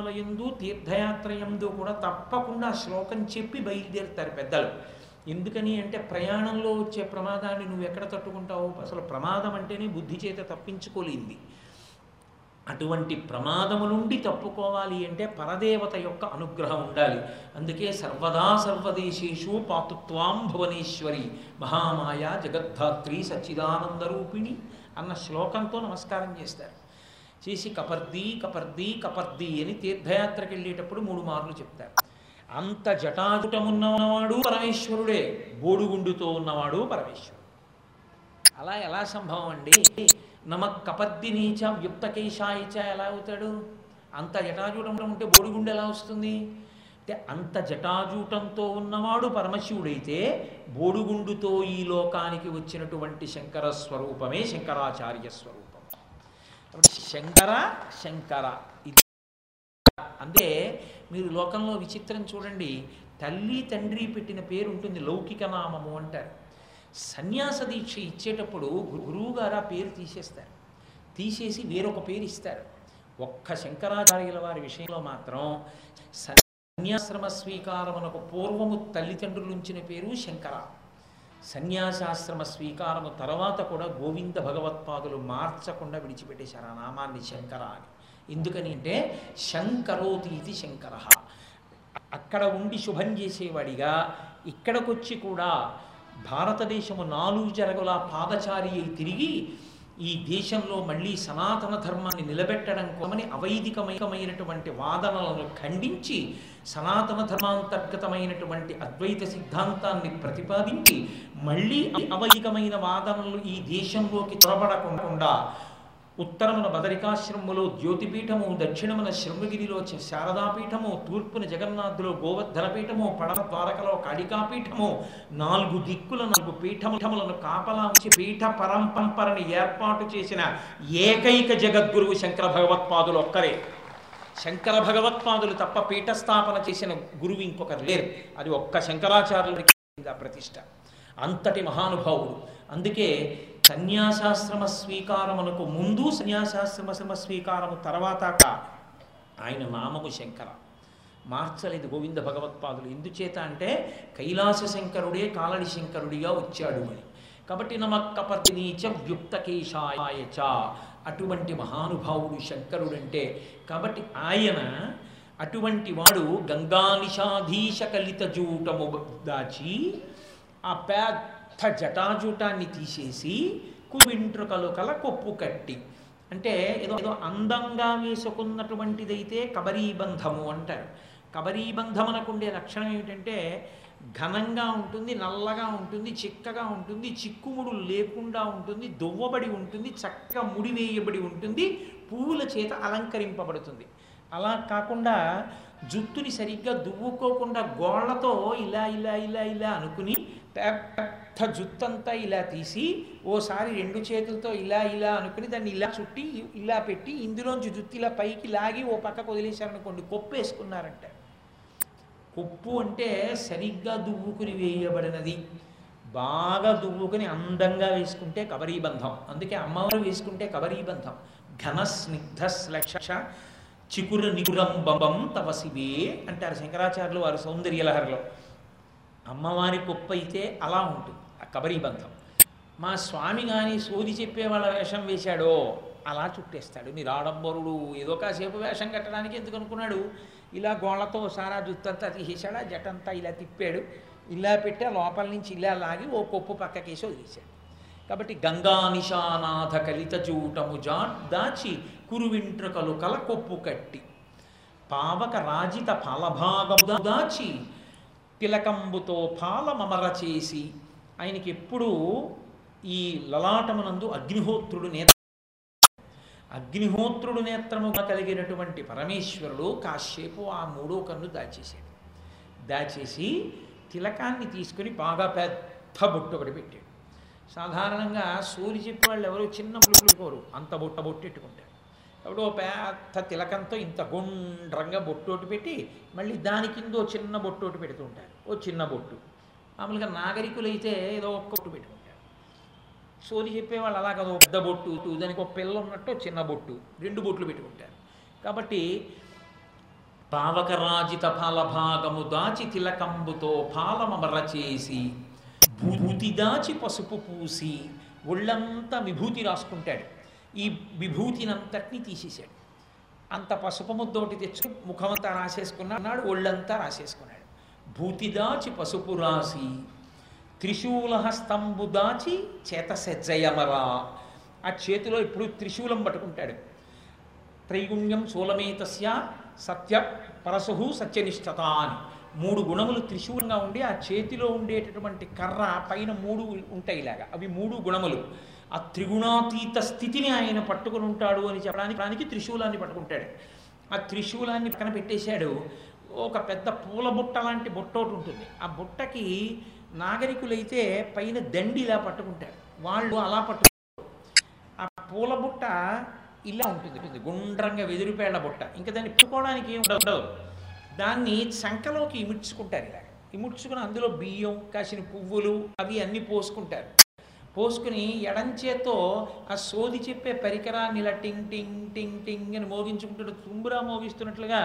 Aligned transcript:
ఎందు 0.00 0.46
తీర్థయాత్ర 0.60 1.30
ఎందు 1.44 1.66
కూడా 1.76 1.92
తప్పకుండా 2.04 2.68
శ్లోకం 2.80 3.20
చెప్పి 3.34 3.58
బయలుదేరుతారు 3.68 4.32
పెద్దలు. 4.38 4.68
ఎందుకని 5.34 5.72
అంటే 5.82 5.98
ప్రయాణంలో 6.10 6.70
వచ్చే 6.80 7.02
ప్రమాదాన్ని 7.12 7.64
నువ్వు 7.70 7.84
ఎక్కడ 7.84 8.04
తట్టుకుంటావు? 8.12 8.68
అసలు 8.84 9.00
ప్రమాదం 9.12 9.54
అంటేనే 9.60 9.86
బుద్ధి 9.96 10.18
చేత 10.24 10.38
తప్పించుకోలేంది 10.50 11.38
అటువంటి 12.68 13.14
ప్రమాదము 13.30 13.86
నుండి 13.94 14.16
తప్పుకోవాలి 14.28 15.00
అంటే 15.08 15.26
పరదేవత 15.40 15.94
యొక్క 16.06 16.24
అనుగ్రహం 16.24 16.82
ఉండాలి. 16.88 17.20
అందుకే 17.56 17.90
సర్వదా 17.92 18.46
సర్వదేశేషు 18.68 19.64
పాతుత్వాం 19.70 20.38
భువనేశ్వరి 20.52 21.26
మహామాయ 21.60 22.24
జగద్ధాత్రి 22.46 23.20
సచ్చిదానందరూపిణి 23.22 24.56
అన్న 24.98 25.14
శ్లోకంతో 25.26 25.80
నమస్కారం 25.80 26.36
చేస్తారు. 26.42 26.85
చేసి 27.48 27.70
కపర్ది 27.70 28.40
కపర్ది 28.44 29.00
కపర్ది 29.04 29.64
అని 29.64 29.72
తీర్థయాత్రకి 29.72 30.54
వెళ్ళేటప్పుడు 30.54 31.00
మూడు 31.00 31.22
మార్లు 31.22 31.50
చెప్తారు. 31.50 31.90
అంత 32.50 32.88
జటాజుటమున్నవాడు 32.88 34.34
పరమేశ్వరుడే 34.46 35.52
బోడుగుండుతో 35.62 36.26
ఉన్నవాడు 36.26 36.76
పరమేశ్వరుడు. 36.76 37.36
అలా 38.58 38.74
ఎలా 38.74 39.04
సంభవం 39.04 39.48
అండి? 39.48 40.06
నమ 40.46 40.66
కపర్ది 40.66 41.30
నీచ 41.30 41.66
వ్యుక్తకేశాయిచ 41.66 42.80
ఎలా 42.80 43.04
అవుతాడు? 43.04 43.66
అంత 44.14 44.34
జటాజూటం 44.38 44.96
ఉంటే 45.04 45.26
బోడిగుండు 45.26 45.70
ఎలా 45.70 45.84
వస్తుంది? 45.84 46.38
అంటే 46.38 47.26
అంత 47.30 47.58
జటాజూటంతో 47.58 48.68
ఉన్నవాడు 48.68 49.28
పరమశివుడైతే 49.28 50.50
బోడుగుండుతో 50.68 51.64
ఈ 51.64 51.84
లోకానికి 51.84 52.48
వచ్చినటువంటి 52.48 53.26
శంకర 53.26 53.70
స్వరూపమే 53.70 54.42
శంకరాచార్య 54.42 55.28
స్వరూపం. 55.28 55.65
కాబట్టి 56.76 57.00
శంకర 57.00 57.52
శంకర. 58.02 58.46
ఇది 58.86 59.02
అంటే 60.20 60.46
మీరు 61.12 61.28
లోకంలో 61.36 61.74
విచిత్రం 61.82 62.22
చూడండి 62.22 62.88
తల్లి 63.22 63.58
తండ్రి 63.62 64.06
పెట్టిన 64.06 64.40
పేరు 64.40 64.68
ఉంటుంది 64.70 65.00
లౌకిక 65.00 65.44
నామము 65.54 65.92
అంటారు. 65.96 66.30
సన్యాస 66.94 67.58
దీక్ష 67.62 67.94
ఇచ్చేటప్పుడు 68.08 68.68
గురువు 69.06 69.30
గారు 69.38 69.56
ఆ 69.56 69.62
పేరు 69.72 69.90
తీసేస్తారు. 70.00 70.52
తీసేసి 71.16 71.62
వేరొక 71.66 72.02
పేరు 72.08 72.26
ఇస్తారు. 72.30 72.64
ఒక్క 73.22 73.54
శంకరాచార్యుల 73.62 74.38
వారి 74.38 74.60
విషయంలో 74.60 75.00
మాత్రం 75.10 75.42
సన్యాశ్రమ 76.24 77.26
స్వీకారమునకు 77.38 78.20
పూర్వము 78.32 78.92
తల్లిదండ్రులు 78.96 79.52
ఉంచిన 79.52 79.78
పేరు 79.90 80.10
శంకర. 80.26 80.56
సన్యాసాశ్రమ 81.44 82.42
స్వీకారము 82.42 83.08
తర్వాత 83.18 83.60
కూడా 83.60 83.84
గోవింద 83.84 84.34
భగవత్పాదులు 84.34 85.16
మార్చకుండా 85.16 85.98
విడిచిపెట్టేశారు 85.98 86.64
ఆ 86.64 86.74
నామాన్ని 86.74 87.24
శంకర 87.24 87.56
అని. 87.56 87.88
ఎందుకని 88.32 88.72
అంటే 88.72 89.20
శంకరోతి 89.38 90.28
ఇది 90.28 90.54
శంకర. 90.54 90.92
అక్కడ 92.12 92.44
ఉండి 92.44 92.78
శుభం 92.78 93.12
చేసేవాడిగా 93.18 94.16
ఇక్కడికొచ్చి 94.46 95.16
కూడా 95.16 95.78
భారతదేశము 96.30 97.02
నాలుగు 97.02 97.50
జరగుల 97.50 98.08
పాదచారి 98.12 98.68
అయి 98.68 98.82
తిరిగి 98.82 99.58
ఈ 99.98 100.10
దేశంలో 100.28 100.76
మళ్ళీ 100.84 101.12
సనాతన 101.16 101.74
ధర్మాన్ని 101.80 102.24
నిలబెట్టడం 102.26 102.88
కోమని 102.98 103.24
అవైదికమైనటువంటి 103.32 104.70
వాదనలను 104.78 105.44
ఖండించి 105.60 106.18
సనాతన 106.66 107.20
ధర్మాంతర్గతమైనటువంటి 107.26 108.74
అద్వైత 108.80 109.24
సిద్ధాంతాన్ని 109.24 110.10
ప్రతిపాదించి 110.16 110.96
మళ్ళీ 111.44 111.80
అవైదికమైన 112.12 112.76
వాదనలు 112.78 113.40
ఈ 113.46 113.56
దేశంలోకి 113.68 114.36
చొరబడకుండా 114.42 115.32
ఉత్తరమున 116.20 116.66
బదరికాశ్రమములో 116.66 117.78
జ్యోతిపీఠము 117.80 118.58
దక్షిణమున 118.62 119.10
శృంగగిరిలో 119.10 119.86
శారదాపీఠము 120.10 121.04
తూర్పున 121.08 121.44
జగన్నాథులో 121.44 122.10
గోవర్ధనపీఠము 122.10 123.18
పడమ 123.20 123.42
ద్వారకలో 123.42 123.94
కాళికాపీఠము 123.94 125.04
నాలుగు 125.32 125.82
దిక్కుల 125.82 126.22
నాలుగు 126.22 126.50
పీఠములను 126.50 127.32
కాపలా 127.32 127.82
ఉంచి 127.82 128.10
పీఠ 128.18 128.46
పరంపరని 128.46 129.54
ఏర్పాటు 129.54 130.16
చేసిన 130.16 130.58
ఏకైక 130.90 131.52
జగద్గురువు 131.52 132.14
శంకర 132.14 132.46
భగవత్పాదులు 132.46 133.18
ఒక్కరే. 133.18 133.62
శంకర 134.44 134.78
భగవత్పాదులు 134.78 135.54
తప్ప 135.54 135.78
పీఠస్థాపన 135.90 136.70
చేసిన 136.70 136.92
గురువు 136.92 137.40
ఇంకొకరు 137.40 137.84
లేరు. 137.84 138.06
అది 138.38 138.50
ఒక్క 138.50 138.80
శంకరాచార్యులకి 138.80 140.08
ఆ 140.10 140.12
ప్రతిష్ట. 140.12 140.52
అంతటి 141.18 141.62
మహానుభావుడు. 141.62 142.36
అందుకే 142.70 143.38
సన్యాసాశ్రమ 143.68 144.66
స్వీకారమునకు 144.66 145.64
ముందు 145.64 146.10
సన్యాసాశ్రమ 146.10 147.14
స్వీకారము 147.14 147.74
తర్వాత 147.74 148.24
ఆయన 149.44 149.58
నామము 149.58 150.10
శంకర. 150.10 150.46
మార్చలేదు 151.26 151.94
గోవింద 151.94 152.18
భగవత్పాదులు. 152.18 152.90
ఎందుచేత 152.90 153.38
అంటే 153.38 154.00
కైలాస 154.18 154.64
శంకరుడే 154.64 155.28
కాలడి 155.28 155.66
శంకరుడిగా 155.66 156.30
వచ్చాడు 156.30 156.74
అని 156.74 157.02
కాబట్టి 157.50 157.78
నమక్కపతినీచ 157.78 158.86
వ్యుక్తకేశాయ 158.86 160.22
చ. 160.22 160.40
అటువంటి 161.06 161.54
మహానుభావుడు 161.54 162.42
శంకరుడంటే 162.42 163.42
కాబట్టి 163.70 164.02
ఆయన 164.16 164.90
అటువంటి 165.40 165.92
వాడు 165.92 166.38
గంగానిషాధీశ 166.52 167.82
కలిత 167.82 168.20
జూటము 168.20 169.06
దాచి 169.26 170.02
ఆ 170.66 170.72
పెద్ద 170.72 171.35
జటాజుటాన్ని 171.62 172.66
తీసేసి 172.66 173.60
కువింట్రుకలు 173.92 174.68
కల 174.68 174.92
కొప్పు 174.92 175.30
కట్టి. 175.30 175.76
అంటే 176.32 176.82
ఏదో 176.84 176.98
ఏదో 176.98 177.16
అందంగా 177.22 177.94
వేసుకున్నటువంటిదైతే 177.94 179.46
కబరీబంధము 179.56 180.50
అంటారు. 180.50 180.88
కబరీబంధం 181.34 182.28
ఉండే 182.28 182.50
లక్షణం 182.50 182.88
ఏమిటంటే 182.92 183.68
ఘనంగా 184.20 184.70
ఉంటుంది 184.70 185.14
నల్లగా 185.14 185.66
ఉంటుంది 185.66 186.10
చిక్కగా 186.10 186.64
ఉంటుంది 186.64 187.08
చిక్కుముడు 187.08 187.70
లేకుండా 187.70 188.42
ఉంటుంది 188.44 188.88
దువ్వబడి 188.88 189.50
ఉంటుంది 189.50 189.88
చక్కగా 189.88 190.42
ముడి 190.42 190.72
వేయబడి 190.72 191.18
ఉంటుంది 191.18 191.64
పువ్వుల 192.12 192.42
చేత 192.42 192.72
అలంకరింపబడుతుంది. 192.72 193.86
అలా 194.32 194.66
కాకుండా 194.70 195.46
జుత్తుని 195.92 196.30
సరిగ్గా 196.30 196.72
దువ్వుకోకుండా 196.72 197.60
గోళ్ళతో 197.60 198.54
ఇలా 198.60 198.86
ఇలా 198.86 199.16
ఇలా 199.16 199.42
ఇలా 199.42 199.70
అనుకుని 199.70 200.16
పెద్ద 200.58 201.52
జుత్తంతా 201.52 202.12
ఇలా 202.12 202.40
తీసి 202.42 203.06
ఓసారి 203.26 203.82
రెండు 203.82 203.98
చేతులతో 203.98 204.52
ఇలా 204.52 204.82
ఇలా 204.82 205.14
అనుకుని 205.14 205.46
దాన్ని 205.46 205.70
ఇలా 205.70 205.92
చుట్టి 206.00 206.44
ఇలా 206.54 206.78
పెట్టి 206.78 207.12
ఇందులోంచి 207.24 207.70
జుత్తు 207.70 207.96
ఇలా 207.96 208.08
పైకి 208.08 208.48
లాగి 208.48 208.84
ఓ 208.84 208.96
పక్కకు 208.96 209.32
వదిలేశారనుకోండి 209.32 210.02
కొప్పు 210.02 210.36
వేసుకున్నారంట 210.36 211.10
కొప్పు 212.34 212.70
అంటే 212.70 213.34
సరిగ్గా 213.34 213.96
దువ్వుకుని 213.96 214.52
వేయబడినది. 214.52 215.44
బాగా 216.06 216.72
దువ్వుకుని 216.72 217.26
అందంగా 217.26 217.88
వేసుకుంటే 217.94 218.44
కబరీబంధం. 218.44 219.18
అందుకే 219.28 219.56
అమ్మవారు 219.56 219.98
వేసుకుంటే 219.98 220.48
కబరీబంధం. 220.48 221.14
ఘన 221.64 221.82
స్నిగ్ధ 221.84 222.46
శ్లక్ష 222.46 223.10
చికుర 223.92 224.32
నిగురంబం 224.32 225.32
తవ 225.34 225.42
తవసివే 225.42 226.24
అంటారు 226.28 226.54
శంకరాచార్యులు 226.54 227.20
వారు 227.20 227.36
సౌందర్యలహరిలో. 227.36 228.18
అమ్మవారి 229.28 229.78
కుప్ప 229.78 230.08
అయితే 230.12 230.42
అలా 230.62 230.80
ఉంటుంది 230.80 231.20
ఆ 231.42 231.46
కబరీబంధం 231.54 232.10
మా 232.80 232.92
స్వామి 233.06 233.44
కానీ 233.48 233.74
సోది 233.78 234.12
చెప్పే 234.12 234.46
వాళ్ళ 234.46 234.66
వేషం 234.76 235.02
వేశాడో 235.06 235.52
అలా 236.10 236.24
చుట్టేస్తాడు. 236.34 236.90
మీరు 236.96 237.10
ఆడంబరుడు 237.10 237.94
ఏదో 238.02 238.14
కాసేపు 238.16 238.58
వేషం 238.58 238.88
కట్టడానికి 238.88 239.34
ఎందుకు 239.36 239.56
అనుకున్నాడు? 239.56 240.00
ఇలా 240.54 240.72
గోళ్ళతో 240.84 241.20
సారా 241.28 241.60
జుత్తంతా 241.60 242.08
తీసేశాడు? 242.08 242.56
ఆ 242.56 242.62
జటంతా 242.62 243.12
ఇలా 243.12 243.30
తిప్పాడు. 243.30 243.80
ఇలా 244.34 244.52
పెట్టి 244.56 244.84
లోపల 244.84 245.26
నుంచి 245.26 245.50
ఇలా 245.54 245.72
లాగి 245.74 246.06
ఓ 246.16 246.22
కొప్పు 246.22 246.52
పక్కకేసి 246.52 247.06
వదిలేశాడు. 247.06 247.50
కాబట్టి 248.08 248.34
గంగా 248.46 248.76
నిశానాథ 248.94 249.74
కలిత 249.88 250.14
చూటము 250.28 250.76
జా 250.76 250.98
దాచి 251.32 251.72
కురువింట్రుకలు 252.10 252.92
కల 253.02 253.14
కొప్పు 253.28 253.56
కట్టి. 253.66 254.00
పావక 254.92 255.36
రాజిత 255.36 255.90
ఫలభాగము 256.04 257.02
దాచి 257.08 257.48
తిలకంబుతో 258.40 259.38
పాలమమర 259.42 260.14
చేసి 260.24 260.70
ఆయనకి 261.20 261.50
ఎప్పుడూ 261.50 261.90
ఈ 262.84 263.26
లలాటమునందు 263.28 264.04
అగ్నిహోత్రుడు 264.04 264.88
నేత 264.88 265.06
అగ్నిహోత్రుడు 266.52 267.40
నేత్రముగా 267.40 268.04
కలిగినటువంటి 268.04 268.82
పరమేశ్వరుడు 268.82 269.80
కాసేపు 269.84 270.42
ఆ 270.42 270.64
మూడో 270.64 271.00
కన్ను 271.00 271.26
దాచేశాడు. 271.26 271.86
దాచేసి 272.66 273.52
తిలకాన్ని 273.92 274.50
తీసుకుని 274.50 274.90
బాగా 274.90 275.26
పెద్ద 275.26 276.06
బొట్టు 276.06 276.36
ఒకటి 276.36 276.52
పెట్టాడు. 276.52 276.86
సాధారణంగా 277.54 278.40
సూర్య 278.40 278.92
వాళ్ళు 279.08 279.26
ఎవరు 279.28 279.42
చిన్న 279.42 279.78
పులుపులు 279.78 280.18
కోరు. 280.18 280.42
అంత 280.54 280.74
బొట్ట 280.74 281.00
బొట్టెట్టుకుంటారు 281.00 281.65
ఓ 282.28 282.50
పెద్ద 282.50 283.22
తిలకంతో 283.28 283.76
ఇంత 283.76 284.00
గుండ్రంగా 284.00 284.98
బొట్టోటి 284.98 285.46
పెట్టి 285.46 285.90
మళ్ళీ 286.14 286.36
దాని 286.36 286.68
కింద 286.68 286.94
ఓ 286.94 287.04
చిన్న 287.04 287.36
బొట్టోటి 287.36 287.78
పెడుతూ 287.78 288.04
ఉంటారు. 288.04 288.50
ఓ 288.50 288.54
చిన్న 288.54 288.84
బొట్టు. 288.84 289.16
మామూలుగా 289.78 290.08
నాగరికులైతే 290.08 291.16
ఏదో 291.16 291.30
ఒక్క 291.30 291.50
బొట్టు 291.50 291.70
పెట్టుకుంటారు. 291.70 292.18
సోది 293.28 293.56
చెప్పేవాళ్ళు 293.56 293.98
అలా 293.98 294.12
కదా 294.12 294.32
పెద్ద 294.32 294.56
బొట్టు 294.56 295.16
దానికి 295.22 295.40
ఒక 295.40 295.56
పిల్ల 295.56 295.78
ఉన్నట్టు 295.78 296.10
చిన్న 296.26 296.42
బొట్టు 296.42 296.80
రెండు 297.00 297.20
బొట్లు 297.20 297.46
పెట్టుకుంటారు. 297.46 297.94
కాబట్టి 298.44 299.10
పావకరాజిత 300.32 301.22
ఫలభాగము 301.22 302.22
దాచి 302.22 302.70
తిలకంబుతో 302.70 303.70
ఫాలమర 303.74 304.48
చేసి 304.56 305.12
భూతి 305.82 306.30
దాచి 306.30 306.74
పసుపు 306.74 307.16
పూసి 307.16 307.80
ఒళ్ళంతా 308.28 308.98
విభూతి 308.98 309.42
రాసుకుంటాడు. 309.42 310.15
ఈ 310.56 310.76
విభూతినంతటినీ 310.94 312.04
తీసేశాడు. 312.04 312.66
అంత 313.34 313.52
పసుపు 313.52 313.92
ముద్దోటి 313.92 314.36
తెచ్చుకు 314.36 314.88
ముఖమంతా 314.88 315.40
రాసేసుకున్నాడు. 315.40 316.28
ఒళ్ళంతా 316.28 316.76
రాసేసుకున్నాడు. 316.76 317.36
భూతి 318.00 318.30
దాచి 318.30 318.70
పసుపు 318.70 319.12
రాసి 319.12 319.78
త్రిశూల 320.60 321.30
దాచి 321.84 322.48
చేత 322.74 322.94
సెజ్జయమరా 322.94 324.12
ఆ 324.66 324.72
చేతిలో 324.90 325.20
ఇప్పుడు 325.20 325.44
త్రిశూలం 325.44 326.02
పట్టుకుంటాడు. 326.02 326.52
త్రైగుణ్యం 327.66 328.26
శూలమేతస్య 328.26 329.28
సత్య 329.60 330.12
పరశుహు 330.46 330.92
సత్యనిష్టత 330.92 331.60
అని. 331.60 332.16
మూడు 332.46 332.60
గుణములు 332.60 333.00
త్రిశూలంగా 333.00 333.56
ఉండి 333.56 333.82
ఆ 333.82 333.92
చేతిలో 333.92 334.46
ఉండేటటువంటి 334.46 335.24
కర్ర 335.26 335.86
పైన 335.90 336.12
మూడు 336.12 336.74
ఉంటాయి 336.74 336.98
ఇలాగా. 336.98 337.26
అవి 337.32 337.46
మూడు 337.46 337.76
గుణములు. 337.76 338.55
ఆ 338.72 338.78
త్రిగుణాతీత 338.78 339.78
స్థితిని 339.78 340.28
ఆయన 340.28 340.60
పట్టుకుని 340.60 341.04
ఉంటాడు 341.04 341.40
అని 341.40 341.60
చెప్పడానికి 341.60 341.98
దానికి 342.00 342.24
త్రిశూలాన్ని 342.24 342.78
పట్టుకుంటాడు. 342.78 343.24
ఆ 343.94 343.96
త్రిశూలాన్ని 343.96 344.70
పక్కన 344.70 344.88
పెట్టేశాడు. 344.88 345.66
ఒక 346.10 346.48
పెద్ద 346.48 346.68
పూల 346.68 347.08
బుట్ట 347.08 347.38
లాంటి 347.38 347.70
బుట్ట 347.70 347.96
ఒకటి 347.98 348.14
ఉంటుంది. 348.14 348.46
ఆ 348.62 348.66
బుట్టకి 348.66 349.58
నాగరికులైతే 349.92 351.12
పైన 351.16 351.38
దండి 351.38 351.80
ఇలా 351.80 351.96
పట్టుకుంటారు. 351.96 352.82
వాళ్ళు 352.82 353.16
అలా 353.16 353.40
పట్టు 353.40 353.64
ఆ 354.80 354.86
పూల 355.12 355.34
బుట్ట 355.34 355.64
ఇలా 356.46 356.70
ఉంటుంది. 356.70 357.18
గుండ్రంగా 357.18 357.86
వెదిరిపేళ్ళ 357.86 358.38
బుట్ట. 358.38 358.62
ఇంకా 358.76 358.92
దాన్ని 358.92 359.12
పుట్టుకోవడానికి 359.12 359.72
ఏం 359.72 359.78
ఉండదు. 359.78 360.36
దాన్ని 360.98 361.50
చంకలోకి 361.50 362.18
ఇముడ్చుకుంటారు 362.18 362.84
ఇలా. 362.84 363.00
ఇముడ్చుకుని 363.34 363.80
అందులో 363.80 364.08
బియ్యం 364.08 364.62
కాసిన 364.74 365.00
పువ్వులు 365.00 365.68
అవి 365.80 366.00
అన్నీ 366.00 366.20
పోసుకుంటారు. 366.20 367.05
పోసుకుని 367.56 368.22
ఎడంచేతో 368.22 368.94
ఆ 369.50 369.54
సోది 369.54 369.98
చెప్పే 369.98 370.32
పరికరాన్ని 370.32 371.00
ఇలా 371.00 371.10
టింగ్ 371.10 371.50
టింగ్ 371.50 371.90
టింగ్ 371.94 372.18
టింగ్ 372.24 372.56
అని 372.56 372.66
మోగించుకుంటూ 372.66 373.24
తుంబురా 373.46 373.80
మోగిస్తున్నట్లుగా 373.80 374.60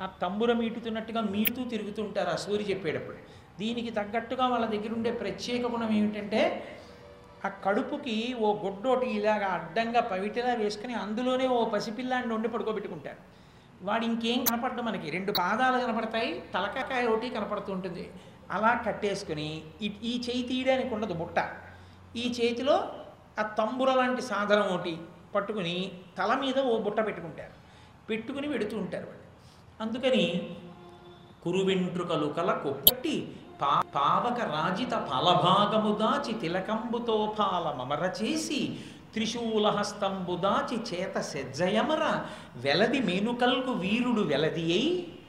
ఆ 0.00 0.06
తంబుర 0.22 0.52
మీటుతున్నట్టుగా 0.52 1.20
మీటుతూ 1.20 1.64
తిరుగుతుంటారు 1.64 2.28
ఆ 2.28 2.36
సోది 2.36 2.64
చెప్పేటప్పుడు. 2.70 3.18
దీనికి 3.58 3.90
తగ్గట్టుగా 3.90 4.46
వాళ్ళ 4.46 4.66
దగ్గర 4.66 4.92
ఉండే 4.92 5.10
ప్రత్యేక 5.12 5.62
గుణం 5.66 5.90
ఏమిటంటే 5.92 6.40
ఆ 7.44 7.48
కడుపుకి 7.66 8.16
ఓ 8.40 8.48
గొడ్డోటి 8.64 9.06
ఇలాగా 9.10 9.46
అడ్డంగా 9.46 10.00
పవిటిలా 10.00 10.54
వేసుకుని 10.54 10.94
అందులోనే 10.94 11.46
ఓ 11.46 11.64
పసిపిల్లాన్ని 11.64 12.34
వండి 12.34 12.48
పడుకోబెట్టుకుంటారు. 12.48 13.20
వాడు 13.82 14.04
ఇంకేం 14.04 14.40
కనపడడం 14.44 14.84
మనకి. 14.84 15.10
రెండు 15.10 15.32
పాదాలు 15.32 15.78
కనపడతాయి 15.86 16.30
తలకాయ 16.54 17.04
ఒకటి 17.06 17.30
కనపడుతుంటుంది 17.30 18.04
అలా 18.50 18.72
కట్టేసుకుని 18.86 19.48
ఈ 20.10 20.14
చేయి 20.26 20.42
తీయడానికి 20.42 20.94
ఉండదు 20.94 21.12
బుట్ట. 21.12 21.38
ఈ 22.16 22.34
చేతిలో 22.40 22.88
ఆ 23.38 23.42
తంబుర 23.42 23.94
లాంటి 23.94 24.22
సాధనం 24.22 24.74
ఒకటి 24.74 24.98
పట్టుకుని 25.34 25.92
తల 26.18 26.34
మీద 26.34 26.58
ఓ 26.58 26.78
బుట్ట 26.78 27.06
పెట్టుకుంటారు. 27.06 27.54
పెట్టుకుని 28.08 28.48
వెడుతూ 28.48 28.78
ఉంటారు 28.78 29.06
వాళ్ళు. 29.06 29.26
అందుకని 29.80 30.24
కురువెంట్రుకలు 31.42 32.26
కల 32.26 32.52
కొప్పట్టి 32.52 33.36
పా 33.62 33.82
పావక 33.94 34.40
రాజిత 34.40 34.90
ఫలభాగము 34.90 35.92
దాచి 35.94 36.32
తిలకంబుతో 36.32 37.34
ఫాలమమర 37.38 38.12
చేసి 38.22 38.78
త్రిశూలహస్తంబు 39.14 40.36
దాచి 40.36 40.76
చేత 40.94 41.20
సెజ్జయమర 41.20 42.24
వెలది 42.56 43.00
మేనుకల్గు 43.00 43.72
వీరుడు 43.72 44.20
వెలది 44.20 44.72
అయి 44.72 45.19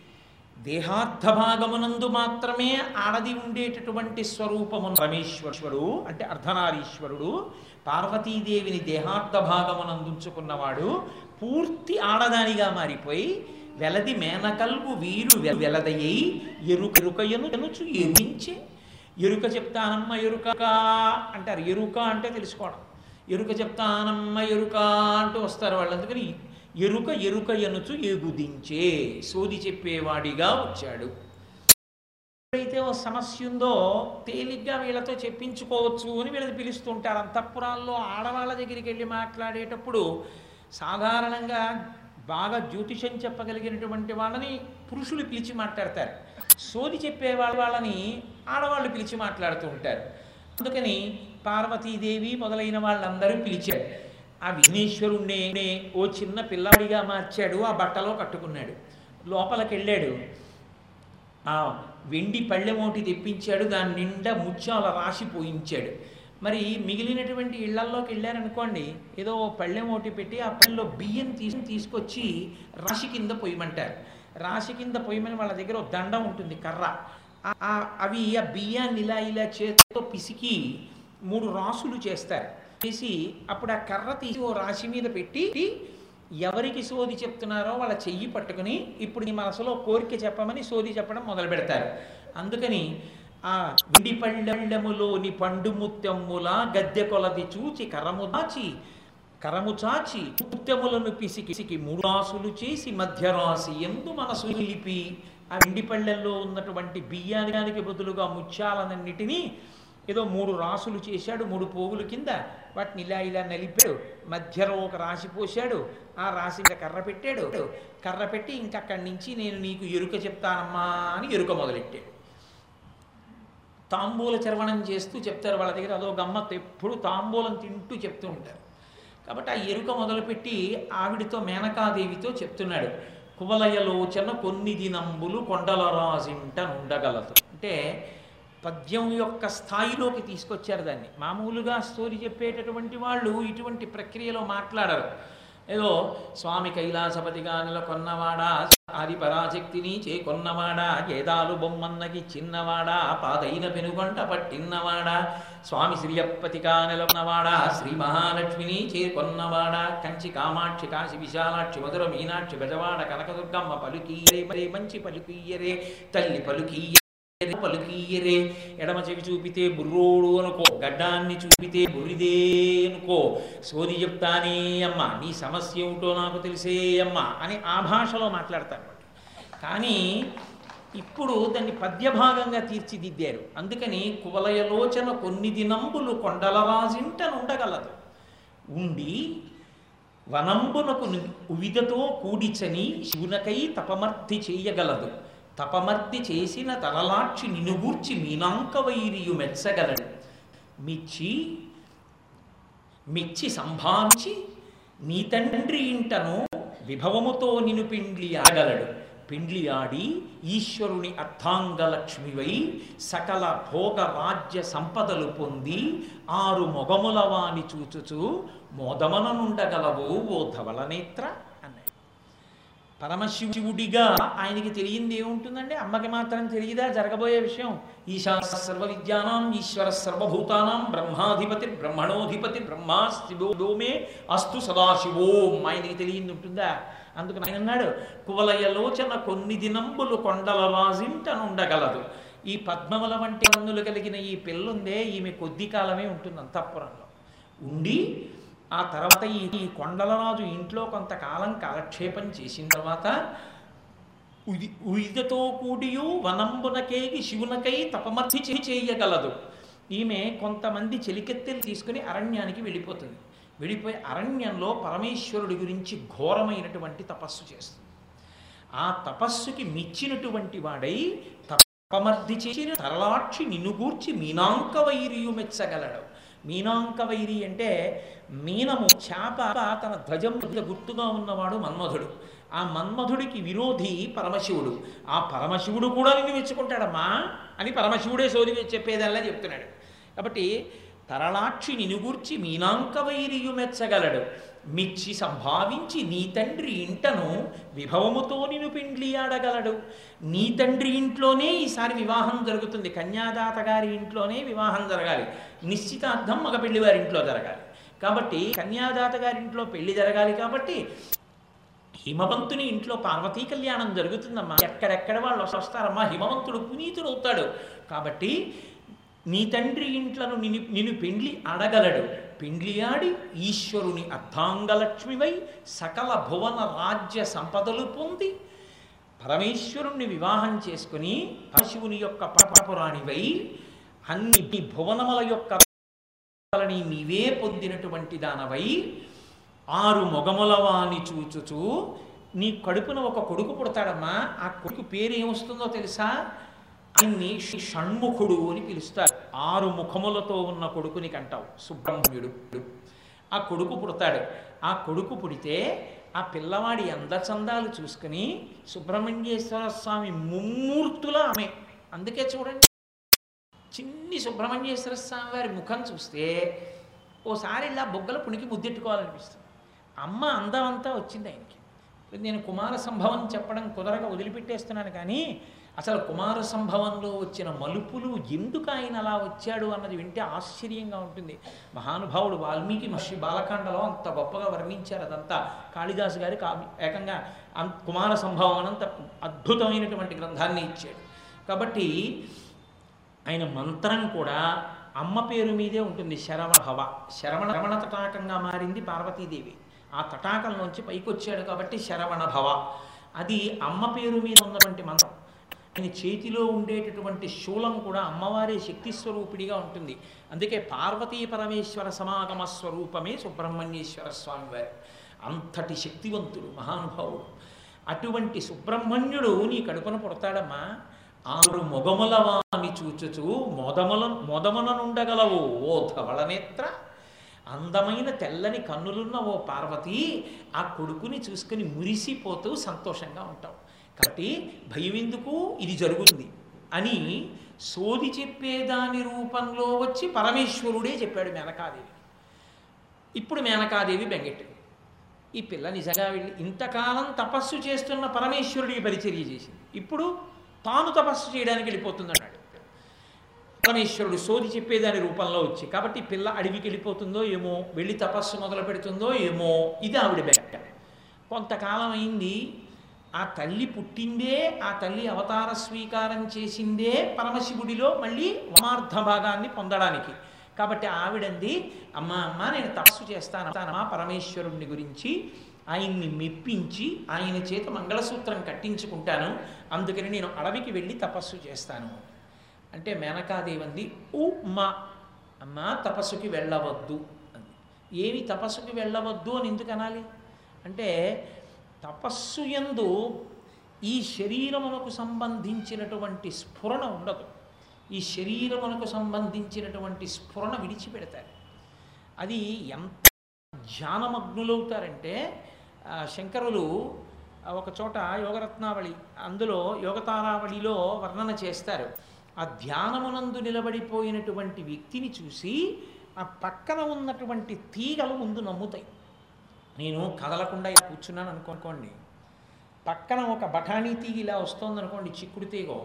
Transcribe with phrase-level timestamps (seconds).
[0.65, 7.29] దేహార్థ భాగమునందు మాత్రమే ఆడది ఉండేటటువంటి స్వరూపము రమేశ్వరుడు అంటే అర్ధనారీశ్వరుడు
[7.87, 10.89] పార్వతీదేవిని దేహార్థ భాగమునందుంచుకున్నవాడు
[11.41, 13.27] పూర్తి ఆడదానిగా మారిపోయి
[13.77, 16.15] వెలది మేనకల్గు వీరు వె- వెలదయ్యి
[16.67, 18.55] ఎరుకెరుకయను ఎనుచు ఎరించే
[19.17, 20.47] ఎరుక చెప్తానమ్మ ఎరుక
[21.35, 21.59] అంటారు.
[21.61, 22.79] ఎరుక అంటే తెలుసుకోవడం.
[23.29, 24.75] ఎరుక చెప్తానమ్మ ఎరుక
[25.17, 26.35] అంటూ వస్తారు వాళ్ళు అందుకని
[26.75, 31.05] ఎరుక ఎరుక ఎనుచు ఎగుదించే సోది చెప్పేవాడిగా వచ్చాడు.
[32.53, 33.71] ఎప్పుడైతే ఓ సమస్య ఉందో
[34.27, 37.17] తేలిగ్గా వీళ్ళతో చెప్పించుకోవచ్చు అని వీళ్ళని పిలుస్తుంటారు.
[37.17, 40.23] అంతఃపురాల్లో ఆడవాళ్ళ దగ్గరికి వెళ్ళి మాట్లాడేటప్పుడు
[40.73, 41.93] సాధారణంగా
[42.27, 44.59] బాగా జ్యోతిషం చెప్పగలిగినటువంటి వాళ్ళని
[44.91, 46.13] పురుషులు పిలిచి మాట్లాడతారు.
[46.59, 49.99] సోది చెప్పే వాళ్ళని ఆడవాళ్ళు పిలిచి మాట్లాడుతూ ఉంటారు.
[50.59, 54.10] అందుకని పార్వతీదేవి మొదలైన వాళ్ళందరూ పిలిచారు.
[54.43, 58.73] ఆ విఘ్నేశ్వరుణ్ణి ఓ చిన్న పిల్లవాడిగా మార్చాడు ఆ బట్టలో కట్టుకున్నాడు.
[59.29, 60.17] లోపలికి వెళ్ళాడు
[61.49, 66.21] ఆ వెండి పళ్ళెమోటి తెప్పించాడు దాని నిండా ముత్యాల రాశి పోయించాడు.
[66.43, 73.93] మరి మిగిలినటువంటి ఇళ్ళల్లోకి వెళ్ళారనుకోండి ఏదో పళ్ళెమోటి పెట్టి ఆ పళ్ళెలో బియ్యం తీసి తీసుకొచ్చి రాశి కింద పొయ్యమంటారు
[74.43, 76.97] రాశి కింద పొయ్యమని వాళ్ళ దగ్గర ఒక దండం ఉంటుంది కర్ర.
[77.45, 80.79] ఆ- అవి ఆ బియ్యాన్ని ఇలా ఇలా చేతితో పిసికి
[81.23, 82.60] మూడు రాసులు చేస్తారు.
[82.85, 85.43] చేసి అప్పుడు ఆ కర్ర తీసి ఓ రాశి మీద పెట్టి
[86.41, 91.87] ఎవరికి సోది చెప్తున్నారో వాళ్ళ చెయ్యి పట్టుకుని ఇప్పుడు నీ మనసులో కోరిక చెప్పమని సోది చెప్పడం మొదలు పెడతారు.
[92.37, 93.01] అందుకని
[93.45, 98.73] ఆ విడి పండు ముత్యమ్ముల గద్దె కొలది చూచి కరము దాచి
[99.43, 100.21] కరము చాచి
[100.53, 105.17] ముత్యములను పిసికిసికి మూడు రాసులు చేసి మధ్య రాసి ఎందు మనసు నిలిపి
[105.51, 105.87] ఆ వెండి
[106.27, 109.51] ఉన్నటువంటి బియ్యానికి బదులుగా ముత్యాలన్నిటినీ
[110.09, 112.27] ఏదో మూడు రాసులు చేశాడు మూడు పోగుల కింద.
[112.77, 113.99] వాటిని ఇలా ఇలా నలిపాడు.
[114.27, 115.89] మధ్యలో ఒక రాశి పోశాడు.
[116.19, 117.69] ఆ రాశి మీద కర్ర పెట్టాడు.
[118.05, 122.21] కర్ర పెట్టి ఇంకక్కడి నుంచి నేను నీకు ఎరుక చెప్తానమ్మా అని ఎరుక మొదలెట్టాడు.
[123.91, 125.93] తాంబూల చర్వణం చేస్తూ చెప్తారు వాళ్ళ దగ్గర.
[125.93, 128.71] అదో గమ్మత్తు ఎప్పుడు తాంబూలం తింటూ చెప్తూ ఉంటారు.
[129.27, 133.21] కాబట్టి ఆ ఎరుక మొదలుపెట్టి ఆవిడితో మేనకాదేవితో చెప్తున్నాడు.
[133.39, 137.73] కువలయలోచన కొన్ని దినంబులు కొండల రాజింట ఉండగలదు అంటే
[138.63, 141.09] పద్యం యొక్క స్థాయిలోకి తీసుకొచ్చారు దాన్ని.
[141.19, 145.07] మామూలుగా స్టోరీ చెప్పేటటువంటి వాళ్ళు ఇటువంటి ప్రక్రియలో మాట్లాడరు.
[145.73, 145.89] ఏదో
[146.39, 148.49] స్వామి కైలాసపతిగా నెలకొన్నవాడా
[149.01, 150.87] ఆది పరాశక్తిని చేకొన్నవాడా
[151.17, 155.15] ఏదాలు బొమ్మన్నకి చిన్నవాడా పాదైన పెనుగొంట పట్టిన్నవాడా
[155.69, 164.41] స్వామి శ్రీయప్పతిగా నెలకొన్నవాడా శ్రీ మహాలక్ష్మిని చేకొన్నవాడా కంచి కామాక్షి కాశి విశాలాక్షి మధుర మీనాక్షి బెజవాడ కనకదుర్గమ్మ పలుకీయరే
[164.49, 165.75] మరే మంచి పలుకీయరే
[166.15, 167.00] తల్లి పలుకీయ
[167.45, 168.37] పలుకీయరే.
[168.79, 172.35] ఎడమ చెవి చూపితే బుర్రోడు అనుకో గడ్డాన్ని చూపితే బురిదే
[172.87, 173.41] అనుకో.
[173.63, 178.87] సోది చెప్తానే అమ్మా నీ సమస్య ఏమిటో నాకు తెలిసే అమ్మ అని ఆ భాషలో మాట్లాడతారు
[179.63, 179.97] కానీ
[180.95, 183.41] ఇప్పుడు దాన్ని పద్యభాగంగా తీర్చిదిద్దారు.
[183.57, 187.91] అందుకని కువలయలోచన కొన్ని దినంబులు కొండలరాజింట ఉండగలదు
[188.69, 189.41] ఉండి
[190.29, 191.05] వనంబునకు
[191.53, 195.09] ఉవిదతో కూడిచని శివునకై తపమర్థి చేయగలదు.
[195.59, 200.05] తపమర్తి చేసిన తలలాక్షి నినుగూర్చి మీనాంకవైరియు మెచ్చగలడు.
[200.81, 201.57] మిచ్చి
[203.07, 204.33] మిచ్చి సంభావించి
[205.01, 206.47] నీ తండ్రి ఇంటను
[206.85, 208.87] విభవముతో నిను పిండ్లి ఆగలడు.
[209.31, 213.43] పిండ్లి ఆడి ఈశ్వరుని అర్థాంగలక్ష్మివై సకల
[213.73, 218.43] భోగ రాజ్య సంపదలు పొంది ఆరు మొగముల వాని చూచుచు
[218.73, 221.23] మోదమననుండగలవు ఓ ధవల నేత్ర
[223.01, 225.75] పరమశివుడిగా ఆయనకి తెలియంది ఏముంటుందండి?
[225.75, 226.87] అమ్మకి మాత్రం తెలియదా?
[226.87, 227.79] జరగబోయే విషయం.
[228.07, 236.81] ఈశా సర్వ విద్యానాం ఈశ్వర సర్వభూతానాం బ్రహ్మాధిపతి బ్రహ్మణోధిపతి బ్రహ్మా శివోమే అస్తు సదాశివోం ఆయనకి తెలియంది ఉంటుందా?
[237.17, 237.87] అందుకు ఆయన అన్నాడు
[238.27, 242.03] కువలయలోచన కొన్ని దినంబులు కొండల రాజింటనుండగలదు
[242.49, 247.05] ఈ పద్మముల వంటి కన్నులు కలిగిన ఈ పిల్లుందే ఈమె కొద్ది కాలమే ఉంటుంది అంతఃపురంలో
[247.71, 247.97] ఉండి
[248.71, 253.35] ఆ తర్వాత ఈ ఈ కొండలరాజు ఇంట్లో కొంతకాలం కాలక్షేపం చేసిన తర్వాత
[254.47, 259.31] ఉది ఉయిదతో కూడియు వనంబునకేగి శివునకై తపమర్చి చే- చేయగలదు.
[259.91, 263.13] ఈమె కొంతమంది చెలికెత్తెలు తీసుకుని అరణ్యానికి వెళ్ళిపోతుంది.
[263.59, 267.85] వెళ్ళిపోయి అరణ్యంలో పరమేశ్వరుడి గురించి ఘోరమైనటువంటి తపస్సు చేస్తుంది.
[268.73, 276.00] ఆ తపస్సుకి మిచ్చినటువంటి వాడై తపమర్ది చేసిన తరలాక్షి నినుగూర్చి మీనాంక వైరియు మెచ్చగలడు
[276.45, 277.69] మీనాంక వైరి అంటే
[278.31, 279.37] మీనము చేప
[279.83, 282.07] తన ధ్వజం గుర్తుగా ఉన్నవాడు మన్మధుడు.
[282.53, 284.83] ఆ మన్మధుడికి విరోధి పరమశివుడు.
[285.09, 287.27] ఆ పరమశివుడు కూడా నిన్ను మెచ్చుకుంటాడమ్మా
[287.59, 289.63] అని పరమశివుడే సోది చెప్పేదల్లా చెప్తున్నాడు.
[290.17, 290.71] కాబట్టి
[291.11, 294.25] తరళాక్షి నినుగూర్చి మీనాంక వైరియు మెచ్చగలడు.
[294.67, 299.79] మిచ్చి సంభావించి నీ తండ్రి ఇంటను విభవముతో నిను పిండ్లి ఆడగలడు.
[300.21, 302.89] నీ తండ్రి ఇంట్లోనే ఈసారి వివాహం జరుగుతుంది.
[302.89, 305.27] కన్యాదాత గారి ఇంట్లోనే వివాహం జరగాలి.
[305.63, 307.61] నిశ్చితార్థం మగ పెళ్ళి వారి ఇంట్లో జరగాలి.
[308.01, 310.87] కాబట్టి కన్యాదాత గారి ఇంట్లో పెళ్ళి జరగాలి కాబట్టి
[311.95, 314.57] హిమవంతుని ఇంట్లో పార్వతీ కళ్యాణం జరుగుతుందమ్మా.
[314.63, 316.03] ఎక్కడెక్కడ వాళ్ళు వస్తారమ్మా?
[316.03, 317.53] హిమవంతుడు పునీతుడు అవుతాడు
[317.91, 318.53] కాబట్టి
[319.27, 322.07] నీ తండ్రి ఇంట్లను నిని నిన్ను పెండ్లి అడగలడు.
[322.37, 328.35] పెండ్లి ఆడి ఈశ్వరుని అర్థాంగలక్ష్మివై సకల భువన రాజ్య సంపదలు పొంది
[329.25, 333.51] పరమేశ్వరుణ్ణి వివాహం చేసుకుని పశువుని యొక్క పరపురాణివై
[334.09, 335.59] అన్ని భువనముల యొక్క
[336.63, 338.97] నీవే పొందినటువంటి దానవై
[339.69, 340.53] ఆరు మొగముల
[341.11, 341.95] చూచుచూ
[342.35, 344.35] నీ కడుపున ఒక కొడుకు పుడతాడమ్మా.
[344.39, 346.31] ఆ కొడుకు పేరు ఏమొస్తుందో తెలుసా?
[346.97, 349.15] ఆయన్ని షణ్ముఖుడు అని పిలుస్తారు.
[349.35, 351.45] ఆరు ముఖములతో ఉన్న కొడుకుని కంటావు.
[351.59, 352.61] సుబ్రహ్మణ్యుడు.
[353.33, 354.25] ఆ కొడుకు పుడతాడు.
[354.65, 361.49] ఆ కొడుకు పుడితే ఆ పిల్లవాడి అందచందాలు చూసుకుని సుబ్రహ్మణ్యేశ్వర స్వామి ముమ్మూర్తుల ఆమె.
[361.93, 362.67] అందుకే చూడండి.
[363.55, 366.57] చిన్ని సుబ్రహ్మణ్యేశ్వర స్వామి వారి ముఖం చూస్తే
[367.27, 369.45] ఓసారి ఇలా బొగ్గల పుణికి ముద్దెట్టుకోవాలనిపిస్తుంది.
[369.97, 371.57] అమ్మ అందం అంతా వచ్చింది ఆయనకి.
[372.17, 375.41] నేను కుమార సంభవం చెప్పడం కుదరగా వదిలిపెట్టేస్తున్నాను కానీ
[375.77, 381.39] అసలు కుమార సంభవంలో వచ్చిన మలుపులు ఎందుకు ఆయన అలా వచ్చాడు అన్నది వింటే ఆశ్చర్యంగా ఉంటుంది.
[381.75, 385.55] మహానుభావుడు వాల్మీకి మహర్షి బాలకాండలో అంత గొప్పగా వర్ణించారు అదంతా.
[385.75, 386.37] కాళిదాసు గారి
[386.85, 388.83] ఏకంగా అం- కుమార సంభవం అనంత
[389.23, 391.11] అద్భుతమైనటువంటి గ్రంథాన్ని ఇచ్చాడు.
[391.47, 392.23] కాబట్టి
[393.27, 399.53] ఆయన మంత్రం కూడా అమ్మ పేరు మీదే ఉంటుంది శరవభవ శరవణ రమణ తటాకంగా మారింది పార్వతీదేవి.
[399.93, 402.73] ఆ తటాకంలోంచి పైకి వచ్చాడు కాబట్టి శరవణ భవ
[403.15, 405.11] అది అమ్మ పేరు మీద ఉన్నటువంటి మంత్రం.
[405.79, 409.97] ఆయన చేతిలో ఉండేటటువంటి శూలం కూడా అమ్మవారే శక్తి స్వరూపిడిగా ఉంటుంది.
[410.31, 414.67] అందుకే పార్వతీ పరమేశ్వర సమాగమ స్వరూపమే సుబ్రహ్మణ్యేశ్వర స్వామి వారు.
[415.23, 417.23] అంతటి శక్తివంతుడు మహానుభావుడు.
[417.87, 420.75] అటువంటి సుబ్రహ్మణ్యుడు నీ కడుపున పుడతాడమ్మా.
[421.27, 426.67] ఆరు మొగముల వాని చూచుచు మోదముల మోదములనుండగలవు ఓ ధవళనేత్ర.
[427.47, 433.60] అందమైన తెల్లని కన్నులున్న ఓ పార్వతి ఆ కొడుకుని చూసుకుని మురిసిపోతూ సంతోషంగా ఉంటావు.
[434.01, 434.29] కాబట్టి
[434.71, 436.25] భయం ఎందుకు ఇది జరుగుతుంది
[436.77, 436.97] అని
[437.71, 441.91] సోది చెప్పేదాని రూపంలో వచ్చి పరమేశ్వరుడే చెప్పాడు మేనకాదేవి.
[443.15, 444.45] ఇప్పుడు మేనకాదేవి బెంగెట్టు.
[445.35, 449.61] ఈ పిల్ల నిజంగా వెళ్ళి ఇంతకాలం తపస్సు చేస్తున్న పరమేశ్వరుడికి పరిచర్య చేసింది.
[449.81, 450.05] ఇప్పుడు
[450.65, 452.37] తాను తపస్సు చేయడానికి వెళ్ళిపోతుంది అన్నాడు
[453.63, 459.51] పరమేశ్వరుడు సోది చెప్పేదాని రూపంలో వచ్చి కాబట్టి పిల్ల అడవికి వెళ్ళిపోతుందో ఏమో వెళ్ళి తపస్సు మొదలు పెడుతుందో ఏమో
[459.83, 460.57] ఇది ఆవిడ బెంగ
[461.29, 462.35] కొంతకాలం అయింది
[463.15, 470.13] ఆ తల్లి పుట్టిందే ఆ తల్లి అవతార స్వీకారం చేసిందే పరమశివుడిలో మళ్ళీ వమార్థ భాగాన్ని పొందడానికి.
[470.57, 475.31] కాబట్టి ఆవిడంది అమ్మ అమ్మ నేను తపస్సు చేస్తానమ్మా పరమేశ్వరుణ్ణి గురించి
[475.67, 479.29] ఆయన్ని మెప్పించి ఆయన చేత మంగళసూత్రం కట్టించుకుంటాను.
[479.71, 481.89] అందుకని నేను అడవికి వెళ్ళి తపస్సు చేస్తాను.
[482.73, 483.83] అంటే మేనకాదేవంది
[484.15, 484.67] ఉ మా
[485.41, 486.97] అమ్మ తపస్సుకి వెళ్ళవద్దు.
[487.35, 487.51] అంది.
[488.01, 490.03] ఏమి తపస్సుకి వెళ్ళవద్దు అని ఎందుకు అనాలి?
[490.65, 490.87] అంటే
[491.83, 492.87] తపస్సు యందు
[493.91, 497.25] ఈ శరీరమునకు సంబంధించినటువంటి స్ఫురణ ఉండదు.
[497.95, 501.31] ఈ శరీరమునకు సంబంధించినటువంటి స్ఫురణ విడిచిపెడతారు.
[502.19, 502.39] అది
[502.77, 503.07] ఎంత
[503.53, 505.15] ధ్యానమగ్నులవుతారంటే
[506.15, 506.65] శంకరులు
[507.61, 508.93] ఒక చోట యోగరత్నావళి
[509.27, 511.87] అందులో యోగతారావళిలో వర్ణన చేస్తారు.
[512.39, 515.55] ఆ ధ్యానమునందు నిలబడిపోయినటువంటి వ్యక్తిని చూసి
[516.19, 518.85] ఆ పక్కన ఉన్నటువంటి తీగలు ముందు నమ్ముతాయి.
[519.81, 521.91] నేను కదలకుండా ఇలా కూర్చున్నాను అనుకోండి.
[522.87, 525.79] పక్కన ఒక బఠానీ తీగి ఇలా వస్తోందనుకోండి చిక్కుడు తీగో.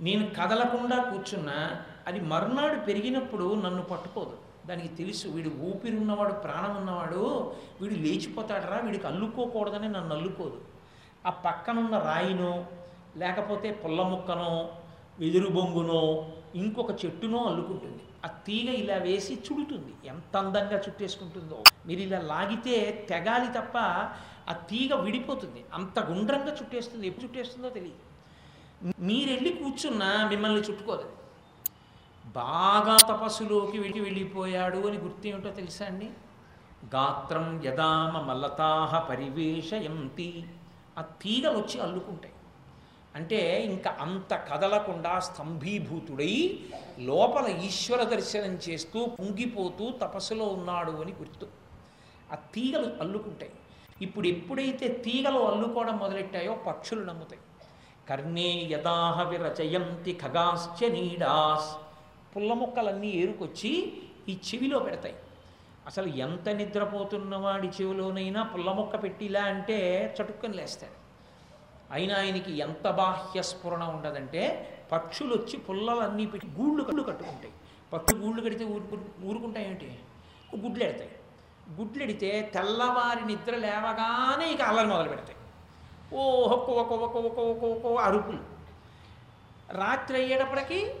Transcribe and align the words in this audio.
నేను 0.00 0.24
కదలకుండా 0.38 0.96
కూర్చున్నా 1.02 1.56
అది 2.06 2.20
మర్నాడు 2.20 2.76
పెరిగినప్పుడు 2.84 3.46
నన్ను 3.64 3.82
పట్టుకోదు. 3.82 4.36
దానికి 4.68 4.90
తెలుసు 4.94 5.28
వీడు 5.28 5.50
ఊపిరి 5.68 5.96
ఉన్నవాడు 5.96 6.32
ప్రాణం 6.32 6.72
ఉన్నవాడు 6.76 7.22
వీడు 7.80 7.94
లేచిపోతాడరా 7.94 8.78
వీడికి 8.78 9.06
అల్లుకోకూడదని 9.06 9.88
నన్ను 9.88 10.12
అల్లుకోదు. 10.16 10.58
ఆ 11.26 11.30
పక్కనున్న 11.30 11.98
రాయినో 11.98 12.52
లేకపోతే 13.16 13.68
పుల్ల 13.82 14.02
ముక్కనో 14.02 14.52
వెదురు 15.18 15.48
బొంగునో 15.50 16.02
ఇంకొక 16.54 16.92
చెట్టునో 17.04 17.40
అల్లుకుంటుంది. 17.44 18.04
ఆ 18.24 18.28
తీగ 18.28 18.70
ఇలా 18.70 18.96
వేసి 18.96 19.34
చుడుతుంది. 19.34 20.08
ఎంత 20.08 20.36
అందంగా 20.36 20.78
చుట్టేసుకుంటుందో. 20.78 21.62
మీరు 21.86 22.00
ఇలా 22.00 22.18
లాగితే 22.20 23.06
తెగాలి 23.10 23.46
తప్ప 23.46 23.78
ఆ 24.48 24.52
తీగ 24.52 24.94
విడిపోతుంది. 24.94 25.64
అంత 25.74 25.98
గుండ్రంగా 25.98 26.52
చుట్టేస్తుంది. 26.52 27.06
ఎప్పుడు 27.06 27.24
చుట్టేస్తుందో 27.24 27.68
తెలియదు. 27.68 28.10
మీరెళ్ళి 29.00 29.50
కూర్చున్నా 29.50 30.28
మిమ్మల్ని 30.28 30.60
చుట్టుకోదు. 30.60 31.12
బాగా 32.26 32.96
తపస్సులోకి 32.96 33.78
వెళ్ళి 33.78 34.00
వెళ్ళిపోయాడు 34.00 34.78
అని 34.78 34.98
గుర్తేమిటో 34.98 35.50
తెలుసా 35.50 35.86
అండి? 35.86 36.10
గాత్రం 36.94 37.62
యదామ 37.64 38.20
మల్లతాహ 38.20 38.98
పరివేషయంతి. 38.98 40.44
ఆ 40.98 41.02
తీగలు 41.02 41.58
వచ్చి 41.58 41.80
అల్లుకుంటాయి. 41.80 42.34
అంటే 43.16 43.62
ఇంకా 43.62 43.96
అంత 44.00 44.34
కదలకుండా 44.34 45.20
స్తంభీభూతుడై 45.20 46.58
లోపల 46.98 47.46
ఈశ్వర 47.46 48.02
దర్శనం 48.02 48.58
చేస్తూ 48.68 49.06
పొంగిపోతూ 49.06 49.90
తపస్సులో 49.90 50.44
ఉన్నాడు 50.44 50.92
అని 50.92 51.12
గుర్తు. 51.12 51.46
ఆ 52.32 52.34
తీగలు 52.34 52.92
అల్లుకుంటాయి. 53.00 53.52
ఇప్పుడు 54.02 54.28
ఎప్పుడైతే 54.28 54.88
తీగలు 54.88 55.38
అల్లుకోవడం 55.38 55.96
మొదలెట్టాయో 55.96 56.54
పక్షులు 56.54 57.04
నమ్ముతాయి. 57.04 57.40
కర్ణే 58.08 58.68
యదాహ 58.70 59.28
విరచయంతి 59.28 60.12
ఖగాశ్చ 60.12 60.88
నీడాస్. 60.88 61.76
పుల్ల 62.36 62.52
మొక్కలన్నీ 62.52 63.08
ఏరుకొచ్చి 63.08 63.92
ఈ 64.28 64.32
చెవిలో 64.32 64.78
పెడతాయి. 64.78 65.14
అసలు 65.86 66.06
ఎంత 66.06 66.48
నిద్రపోతున్న 66.48 67.36
వాడి 67.36 67.68
చెవిలోనైనా 67.68 68.42
పుల్ల 68.42 68.72
మొక్క 68.72 69.02
పెట్టిలా 69.02 69.42
అంటే 69.42 70.14
చటుక్కని 70.22 70.54
లేస్తాడు. 70.54 70.99
అయినా 71.92 72.18
ఆయనకి 72.18 72.58
ఎంత 72.58 72.90
బాహ్య 72.90 73.42
స్ఫురణ 73.42 73.84
ఉండదంటే 73.84 74.42
పక్షులు 74.92 75.34
వచ్చి 75.34 75.56
పుల్లలన్నీ 75.56 76.26
పెట్టి 76.26 76.48
గూళ్ళు 76.48 76.84
కళ్ళు 76.84 77.02
కట్టుకుంటాయి. 77.02 77.52
పక్షులు 77.92 78.20
గూళ్ళు 78.20 78.42
కడితే 78.42 78.64
ఊరుకు 78.64 78.98
ఊరుకుంటాయి 79.24 79.66
ఏంటి 79.66 79.98
గుడ్లు 80.64 80.84
ఎడతాయి. 80.84 81.10
గుడ్లు 81.80 82.04
తెల్లవారి 82.50 83.26
నిద్ర 83.26 83.56
లేవగానే 83.56 84.52
ఇక 84.52 84.62
అల్లరి 84.62 84.86
మొదలు 84.86 85.08
పెడతాయి. 85.08 85.36
ఓ 86.14 86.46
ఒక్కో 86.46 86.72
ఒక 86.72 86.92
ఒక 86.92 87.16
ఒక 87.16 87.38
ఒక 87.38 87.86
ఒక 87.86 87.98
అరుపులు. 87.98 88.38
రాత్రి 89.70 90.18
అయ్యేటప్పటికి 90.18 90.94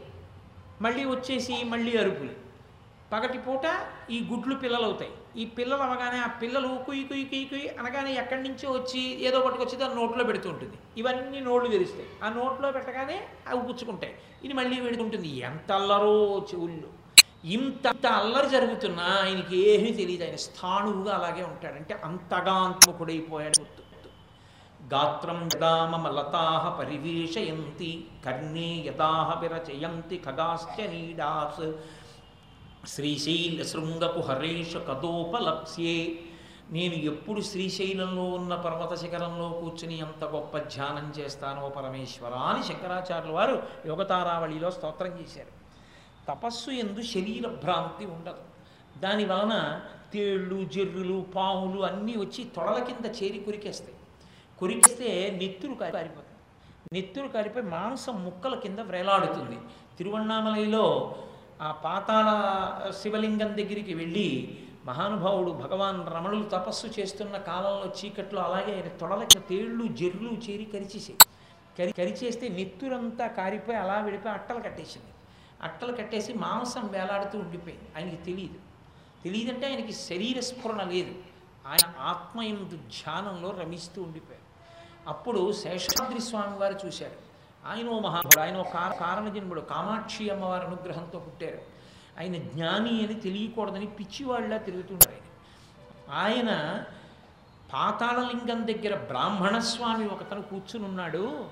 మళ్ళీ 0.80 1.04
వచ్చేసి 1.04 1.64
మళ్ళీ 1.64 1.96
అరుపులు. 1.96 2.30
పగటిపూట 3.12 3.86
ఈ 4.10 4.28
గుడ్లు 4.32 4.54
పిల్లలవుతాయి. 4.54 5.10
ఈ 5.36 5.44
పిల్లలు 5.44 5.82
అవగానే 5.82 6.18
ఆ 6.18 6.26
పిల్లలు 6.26 6.68
కుయ్యి 6.86 7.04
కుయ్యి 7.04 7.24
కుయ్యి 7.24 7.44
కుయ్యి 7.44 7.68
అనగానే 7.68 8.12
ఎక్కడి 8.14 8.42
నుంచో 8.42 8.72
వచ్చి 8.72 9.00
ఏదో 9.00 9.40
పట్టుకొచ్చి 9.40 9.76
దాన్ని 9.76 10.00
నోట్లో 10.00 10.24
పెడుతూ 10.24 10.50
ఉంటుంది. 10.50 10.76
ఇవన్నీ 10.96 11.40
నోళ్ళు 11.40 11.70
తెరిస్తాయి. 11.70 12.08
ఆ 12.24 12.28
నోట్లో 12.28 12.72
పెట్టగానే 12.72 13.28
అవి 13.48 13.60
పుచ్చుకుంటాయి. 13.60 14.14
ఇది 14.44 14.54
మళ్ళీ 14.54 14.80
పెడుతుంటుంది 14.80 15.28
ఎంత 15.28 15.72
అల్లరో 15.72 16.46
చెవుళ్ళు. 16.54 17.00
ఇంత 17.44 18.06
అల్లరి 18.06 18.48
జరుగుతున్నా 18.48 19.04
ఆయనకి 19.04 19.70
ఏమీ 19.70 19.92
తెలియదు 19.92 20.24
ఆయన 20.24 20.36
స్థాణువుగా 20.36 21.14
అలాగే 21.14 21.42
ఉంటాడంటే 21.42 22.00
అంతగా 22.04 22.52
అంతముఖుడైపోయాడు 22.52 23.60
గుర్తు 23.60 23.80
గాత్రం 24.94 25.48
యదామమ 25.56 26.08
లతాహ 26.08 26.76
పరివేషయంతి 26.78 28.08
కర్ణే 28.26 28.84
యదాహ 28.86 29.40
విరచయంతి 29.40 30.22
ఖగాశ్చ 30.26 30.86
నీడాస్. 30.86 31.62
శ్రీశైల 32.86 33.62
శృంగపు 33.62 34.20
హరేష 34.20 34.76
కదోపలప్స్యే 34.76 36.18
నేను 36.70 36.94
ఎప్పుడు 36.94 37.40
శ్రీశైలంలో 37.40 38.24
ఉన్న 38.24 38.54
పర్వత 38.54 38.94
శిఖరంలో 38.94 39.48
కూర్చుని 39.48 39.98
ఎంత 39.98 40.24
గొప్ప 40.24 40.58
ధ్యానం 40.58 41.12
చేస్తానో 41.18 41.68
పరమేశ్వర 41.68 42.32
అని 42.32 42.62
శంకరాచార్యుల 42.64 43.34
వారు 43.34 43.62
యోగతారావళిలో 43.86 44.70
స్తోత్రం 44.70 45.08
చేశారు. 45.08 45.52
తపస్సు 46.28 46.70
ఎందు 46.70 47.02
శరీర 47.02 47.48
భ్రాంతి 47.48 48.06
ఉండదు. 48.06 48.42
దాని 48.98 49.24
వలన 49.24 49.80
తేళ్ళు 50.12 50.64
జర్రులు 50.64 51.26
పాములు 51.36 51.80
అన్నీ 51.80 52.16
వచ్చి 52.16 52.44
తొడల 52.44 52.82
కింద 52.82 53.22
చేరి 53.22 53.38
కొరికేస్తాయి. 53.38 53.94
కొరికిస్తే 54.58 55.38
నెత్తురు 55.42 55.74
కారిపోతుంది. 55.74 56.26
నెత్తురు 56.92 57.28
కారిపోయి 57.28 57.66
మాంసం 57.66 58.24
ముక్కల 58.24 58.54
కింద 58.54 58.78
వ్రేలాడుతుంది 58.78 59.58
తిరువణామలైలో 59.98 61.14
ఆ 61.60 61.72
పాతాళ 61.72 62.90
శివలింగం 62.90 63.48
దగ్గరికి 63.48 63.94
వెళ్ళి 63.94 64.58
మహానుభావుడు 64.84 65.50
భగవాన్ 65.50 66.14
రమణులు 66.14 66.48
తపస్సు 66.48 66.86
చేస్తున్న 66.86 67.36
కాలంలో 67.36 67.92
చీకట్లో 68.04 68.42
అలాగే 68.42 68.74
ఆయన 68.74 68.88
తొడలకి 68.88 69.38
తేళ్ళు 69.38 69.86
జర్లు 69.86 70.30
చేరి 70.32 70.64
కరిచేసాయి 70.64 71.18
కరి 71.78 71.92
కరిచేస్తే 71.92 72.48
నెత్తురంతా 72.48 73.26
కారిపోయి 73.26 73.78
అలా 73.78 74.00
విడిపోయి 74.00 74.34
అట్టలు 74.34 74.60
కట్టేసింది. 74.60 75.12
అట్టలు 75.62 75.92
కట్టేసి 75.92 76.32
మాంసం 76.34 76.88
వేలాడుతూ 76.88 77.38
ఉండిపోయింది. 77.38 77.88
ఆయనకి 77.96 78.16
తెలియదు 78.16 78.58
తెలియదంటే 79.24 79.66
ఆయనకి 79.66 79.92
శరీర 79.92 80.40
స్ఫురణ 80.40 80.82
లేదు. 80.82 81.14
ఆయన 81.66 81.92
ఆత్మయందు 82.00 82.76
ధ్యానంలో 82.76 83.50
రమిస్తూ 83.50 84.02
ఉండిపోయారు 84.02 84.46
అప్పుడు 85.08 85.52
శేషాద్రి 85.52 86.20
స్వామి 86.20 86.58
వారు 86.58 86.86
చూశారు. 86.86 87.29
ఆయన 87.66 87.88
ఓ 87.88 87.98
మహానుభుడు 87.98 88.40
ఆయన 88.40 88.56
ఒక 88.56 88.68
కార- 88.68 88.98
కారణజన్ముడు 88.98 89.60
కామాక్షి 89.60 90.30
అమ్మవారి 90.30 90.66
అనుగ్రహంతో 90.66 91.18
పుట్టారు. 91.18 91.58
ఆయన 92.18 92.36
జ్ఞాని 92.36 92.90
అని 92.90 93.14
తెలియకూడదని 93.14 93.86
పిచ్చివాళ్ళ 93.86 94.56
తిరుగుతున్నారు 94.56 95.12
ఆయన. 95.12 95.20
ఆయన 96.12 96.82
పాతాళలింగం 97.72 98.66
దగ్గర 98.66 98.96
బ్రాహ్మణస్వామి 98.96 100.08
ఒకతను 100.08 100.42
కూర్చుని 100.42 100.84
ఉన్నాడు. 100.84 101.44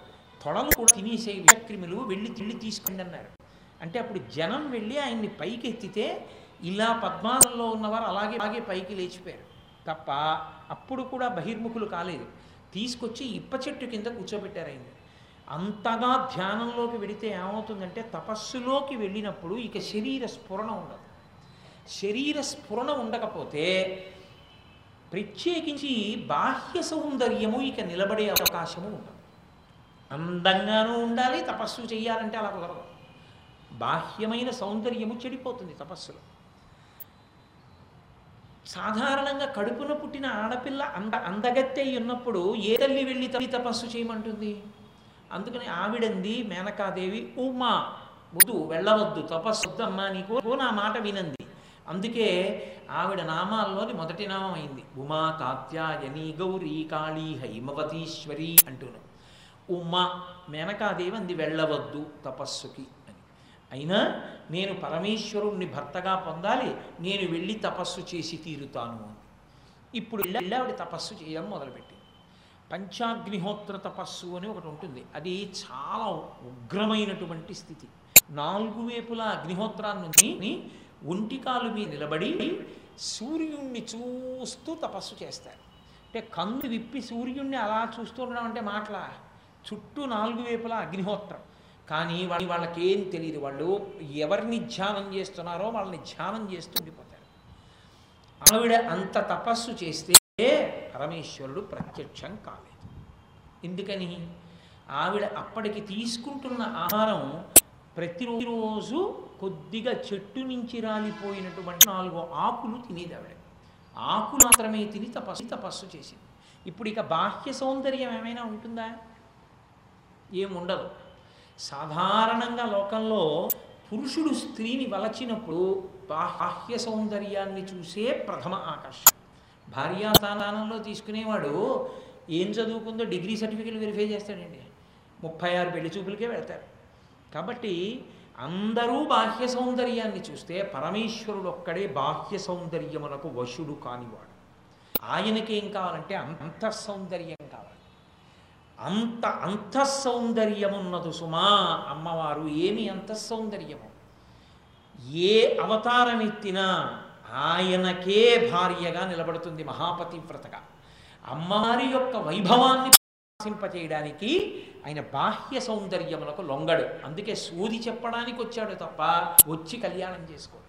తొడలు 0.44 0.70
కూడా 0.76 0.94
తినేసే 0.94 1.32
విషక్రిములు 1.32 1.96
వెళ్ళి 1.96 2.34
తిళ్ళి 2.34 2.56
తీసుకుండి 2.56 3.02
అన్నారు. 3.02 3.42
అంటే 3.82 3.98
అప్పుడు 3.98 4.18
జనం 4.18 4.70
వెళ్ళి 4.70 4.98
ఆయన్ని 4.98 5.28
పైకి 5.28 5.68
ఎత్తితే 5.68 6.26
ఇలా 6.62 7.00
పద్మాసంలో 7.04 7.66
ఉన్నవారు 7.66 8.04
అలాగే 8.04 8.36
అలాగే 8.36 8.60
పైకి 8.60 8.94
లేచిపోయారు. 8.94 9.48
తప్ప 9.86 10.10
అప్పుడు 10.70 11.02
కూడా 11.02 11.28
బహిర్ముఖులు 11.28 11.86
కాలేదు. 11.86 12.26
తీసుకొచ్చి 12.74 13.26
ఇప్ప 13.26 13.54
చెట్టు 13.54 13.84
కింద 13.84 14.06
కూర్చోబెట్టారు 14.06 14.68
ఆయన్ని. 14.68 14.88
అంతగా 15.50 16.30
ధ్యానంలోకి 16.34 16.96
వెడితే 16.96 17.28
ఏమవుతుందంటే 17.28 18.10
తపస్సులోకి 18.14 18.96
వెళ్ళినప్పుడు 18.96 19.54
ఇక 19.54 19.78
శరీర 19.78 20.26
స్ఫురణ 20.26 20.70
ఉండదు. 20.70 21.04
శరీర 21.88 22.40
స్ఫురణ 22.40 22.90
ఉండకపోతే 22.90 23.66
ప్రత్యేకించి 25.12 25.92
బాహ్య 26.26 26.82
సౌందర్యము 26.82 27.60
ఇక 27.60 27.80
నిలబడే 27.80 28.28
అవకాశము 28.28 28.86
ఉండదు. 28.86 29.14
అందంగానూ 30.14 31.04
ఉండాలి 31.04 31.42
తపస్సు 31.42 31.80
చేయాలంటే 31.80 32.36
అలా 32.36 32.50
కుదరదు. 32.50 32.84
బాహ్యమైన 33.72 34.50
సౌందర్యము 34.50 35.20
చెడిపోతుంది 35.24 35.74
తపస్సులో. 35.74 36.20
సాధారణంగా 38.66 39.46
కడుపున 39.46 39.92
పుట్టిన 39.92 40.26
ఆడపిల్ల 40.26 40.82
అంద 40.82 41.14
అందగత్తె 41.14 41.96
ఉన్నప్పుడు 41.96 42.54
ఏ 42.54 42.76
తల్లి 42.76 43.04
వెళ్ళి 43.04 43.26
తల్లి 43.26 43.48
తపస్సు 43.48 43.86
చేయమంటుంది? 43.86 44.62
అందుకని 45.32 45.66
ఆవిడంది 45.66 46.42
మేనకాదేవి 46.42 47.34
ఉమా. 47.38 47.92
వద్దు 48.34 48.64
వెళ్ళవద్దు 48.64 49.22
తపస్సుద్దమ్మా 49.22 50.08
నీకు 50.08 50.54
నా 50.54 50.70
మాట 50.70 50.98
వినంది. 50.98 51.46
అందుకే 51.88 52.28
ఆవిడ 52.90 53.22
నామాల్లోని 53.22 53.92
మొదటి 53.92 54.26
నామం 54.26 54.52
అయింది. 54.52 54.84
ఉమా 54.96 55.36
కాత్యాయని 55.40 56.34
గౌరీ 56.38 56.88
కాళీ 56.92 57.34
హైమవతీశ్వరి 57.34 58.56
అంటూను. 58.66 59.08
ఉమా 59.72 60.22
మేనకాదేవి 60.48 61.16
అంది 61.16 61.34
వెళ్ళవద్దు 61.34 62.06
తపస్సుకి 62.24 62.86
అని. 63.08 63.16
అయినా 63.72 64.22
నేను 64.50 64.74
పరమేశ్వరుణ్ణి 64.74 65.66
భర్తగా 65.66 66.14
పొందాలి 66.14 66.76
నేను 67.00 67.32
వెళ్ళి 67.32 67.54
తపస్సు 67.54 68.00
చేసి 68.00 68.36
తీరుతాను 68.36 68.92
అని. 68.92 69.18
ఇప్పుడు 69.94 70.22
వెళ్ళి 70.28 70.56
ఆవిడ 70.56 70.74
తపస్సు 70.74 71.14
చేయడం 71.14 71.50
మొదలుపెట్టింది. 71.50 71.97
పంచాగ్నిహోత్ర 72.72 73.76
తపస్సు 73.76 74.26
అని 74.26 74.48
ఒకటి 74.48 74.66
ఉంటుంది. 74.66 75.04
అది 75.14 75.52
చాలా 75.52 76.06
ఉగ్రమైనటువంటి 76.42 77.54
స్థితి. 77.54 77.86
నాలుగు 78.30 78.86
వేపుల 78.86 79.22
అగ్నిహోత్రాన్ని 79.22 80.68
ఒంటికాలు 81.04 81.68
మీద 81.72 81.88
నిలబడి 81.88 82.60
సూర్యుణ్ణి 82.98 83.86
చూస్తూ 83.94 84.74
తపస్సు 84.74 85.14
చేస్తారు. 85.22 85.62
అంటే 86.06 86.20
కన్ను 86.34 86.68
విప్పి 86.68 87.02
సూర్యుణ్ణి 87.02 87.56
అలా 87.56 87.92
చూస్తూ 88.00 88.22
ఉండడం 88.22 88.44
అంటే 88.44 88.60
మాటల 88.60 89.08
చుట్టూ 89.68 90.04
నాలుగు 90.04 90.42
వైపులా 90.42 90.76
అగ్నిహోత్రం. 90.76 91.40
కానీ 91.90 92.26
వాళ్ళ 92.26 92.48
వాళ్ళకేం 92.48 93.10
తెలియదు 93.10 93.38
వాళ్ళు 93.38 93.94
ఎవరిని 94.00 94.58
ధ్యానం 94.58 95.14
చేస్తున్నారో 95.14 95.68
వాళ్ళని 95.68 95.96
ధ్యానం 95.96 96.52
చేస్తూ 96.52 96.74
ఉండిపోతారు. 96.80 97.26
ఆవిడ 98.54 98.74
అంత 98.74 99.18
తపస్సు 99.18 99.70
చేస్తే 99.84 100.14
పరమేశ్వరుడు 100.98 101.60
ప్రత్యక్షం 101.60 102.38
కాలేదు. 102.46 103.02
ఎందుకని? 103.64 104.30
ఆవిడ 104.90 105.24
అప్పటికి 105.24 105.80
తీసుకుంటున్న 105.80 106.62
ఆహారం 106.62 107.44
ప్రతిరోజు 107.96 109.24
కొద్దిగా 109.40 109.92
చెట్టు 109.92 110.40
నుంచి 110.40 110.80
రాలిపోయినటువంటి 110.80 111.86
నాలుగు 111.86 112.18
ఆకులు 112.18 112.82
తినేది 112.88 113.14
ఆవిడ. 113.14 113.30
ఆకులు 113.98 114.46
మాత్రమే 114.46 114.84
తిని 114.84 115.06
తపస్సు 115.06 115.44
తపస్సు 115.44 115.84
చేసింది. 115.84 116.22
ఇప్పుడు 116.66 116.88
ఇక 116.88 117.00
బాహ్య 117.00 117.52
సౌందర్యం 117.52 118.18
ఏమైనా 118.18 118.42
ఉంటుందా? 118.42 118.90
ఏముండదు. 120.34 120.90
సాధారణంగా 121.58 122.66
లోకంలో 122.66 123.48
పురుషుడు 123.92 124.34
స్త్రీని 124.34 124.86
వలచినప్పుడు 124.86 125.88
బాహ్య 126.10 126.78
సౌందర్యాన్ని 126.78 127.60
చూసే 127.60 128.12
ప్రథమ 128.12 128.54
ఆకర్షణ. 128.54 129.17
భార్యాస్థానంలో 129.76 130.78
తీసుకునేవాడు 130.78 131.90
ఏం 132.30 132.48
చదువుకుందో 132.48 133.04
డిగ్రీ 133.04 133.36
సర్టిఫికేట్ 133.36 133.76
వెరిఫై 133.76 134.04
చేస్తాడండి. 134.04 134.60
ముప్పై 135.22 135.56
ఆరు 135.56 135.70
పెళ్ళి 135.70 135.98
చూపులకే 135.98 136.26
వెళ్తారు. 136.26 136.62
కాబట్టి 137.34 138.04
అందరూ 138.38 139.04
బాహ్య 139.04 139.46
సౌందర్యాన్ని 139.46 140.20
చూస్తే 140.20 140.62
పరమేశ్వరుడు 140.62 141.48
ఒక్కడే 141.48 141.86
బాహ్య 141.86 142.38
సౌందర్యమునకు 142.38 143.28
వశుడు 143.28 143.72
కానివాడు. 143.72 144.38
ఆయనకి 145.04 145.54
ఏం 145.54 145.72
కావాలంటే 145.72 146.14
అంత 146.14 146.68
సౌందర్యం 146.68 147.46
కావాలి. 147.52 147.78
అంత 148.80 149.26
అంత 149.26 149.82
సౌందర్యమున్నదు 149.82 151.12
సుమా 151.12 151.84
అమ్మవారు 151.88 152.48
ఏమి 152.48 152.88
అంత 152.88 153.12
సౌందర్యము? 153.12 153.88
ఏ 155.12 155.56
అవతారం 155.56 156.20
ఎత్తినా 156.20 157.02
ఆయనకే 157.48 158.50
భార్యగా 158.52 159.02
నిలబడుతుంది 159.06 159.64
మహాపతివ్రతగా 159.64 160.60
అమ్మవారి 161.34 161.86
యొక్క 161.96 162.16
వైభవాన్ని 162.28 162.90
ప్రకాశింపచేయడానికి 162.94 164.30
ఆయన 164.86 165.00
బాహ్య 165.00 165.60
సౌందర్యములకు 165.60 166.42
లొంగడు. 166.42 166.84
అందుకే 167.06 167.34
సూది 167.34 167.78
చెప్పడానికి 167.86 168.38
వచ్చాడు 168.42 168.74
తప్ప 168.74 169.02
వచ్చి 169.52 169.76
కళ్యాణం 169.76 170.22
చేసుకోడు. 170.30 170.66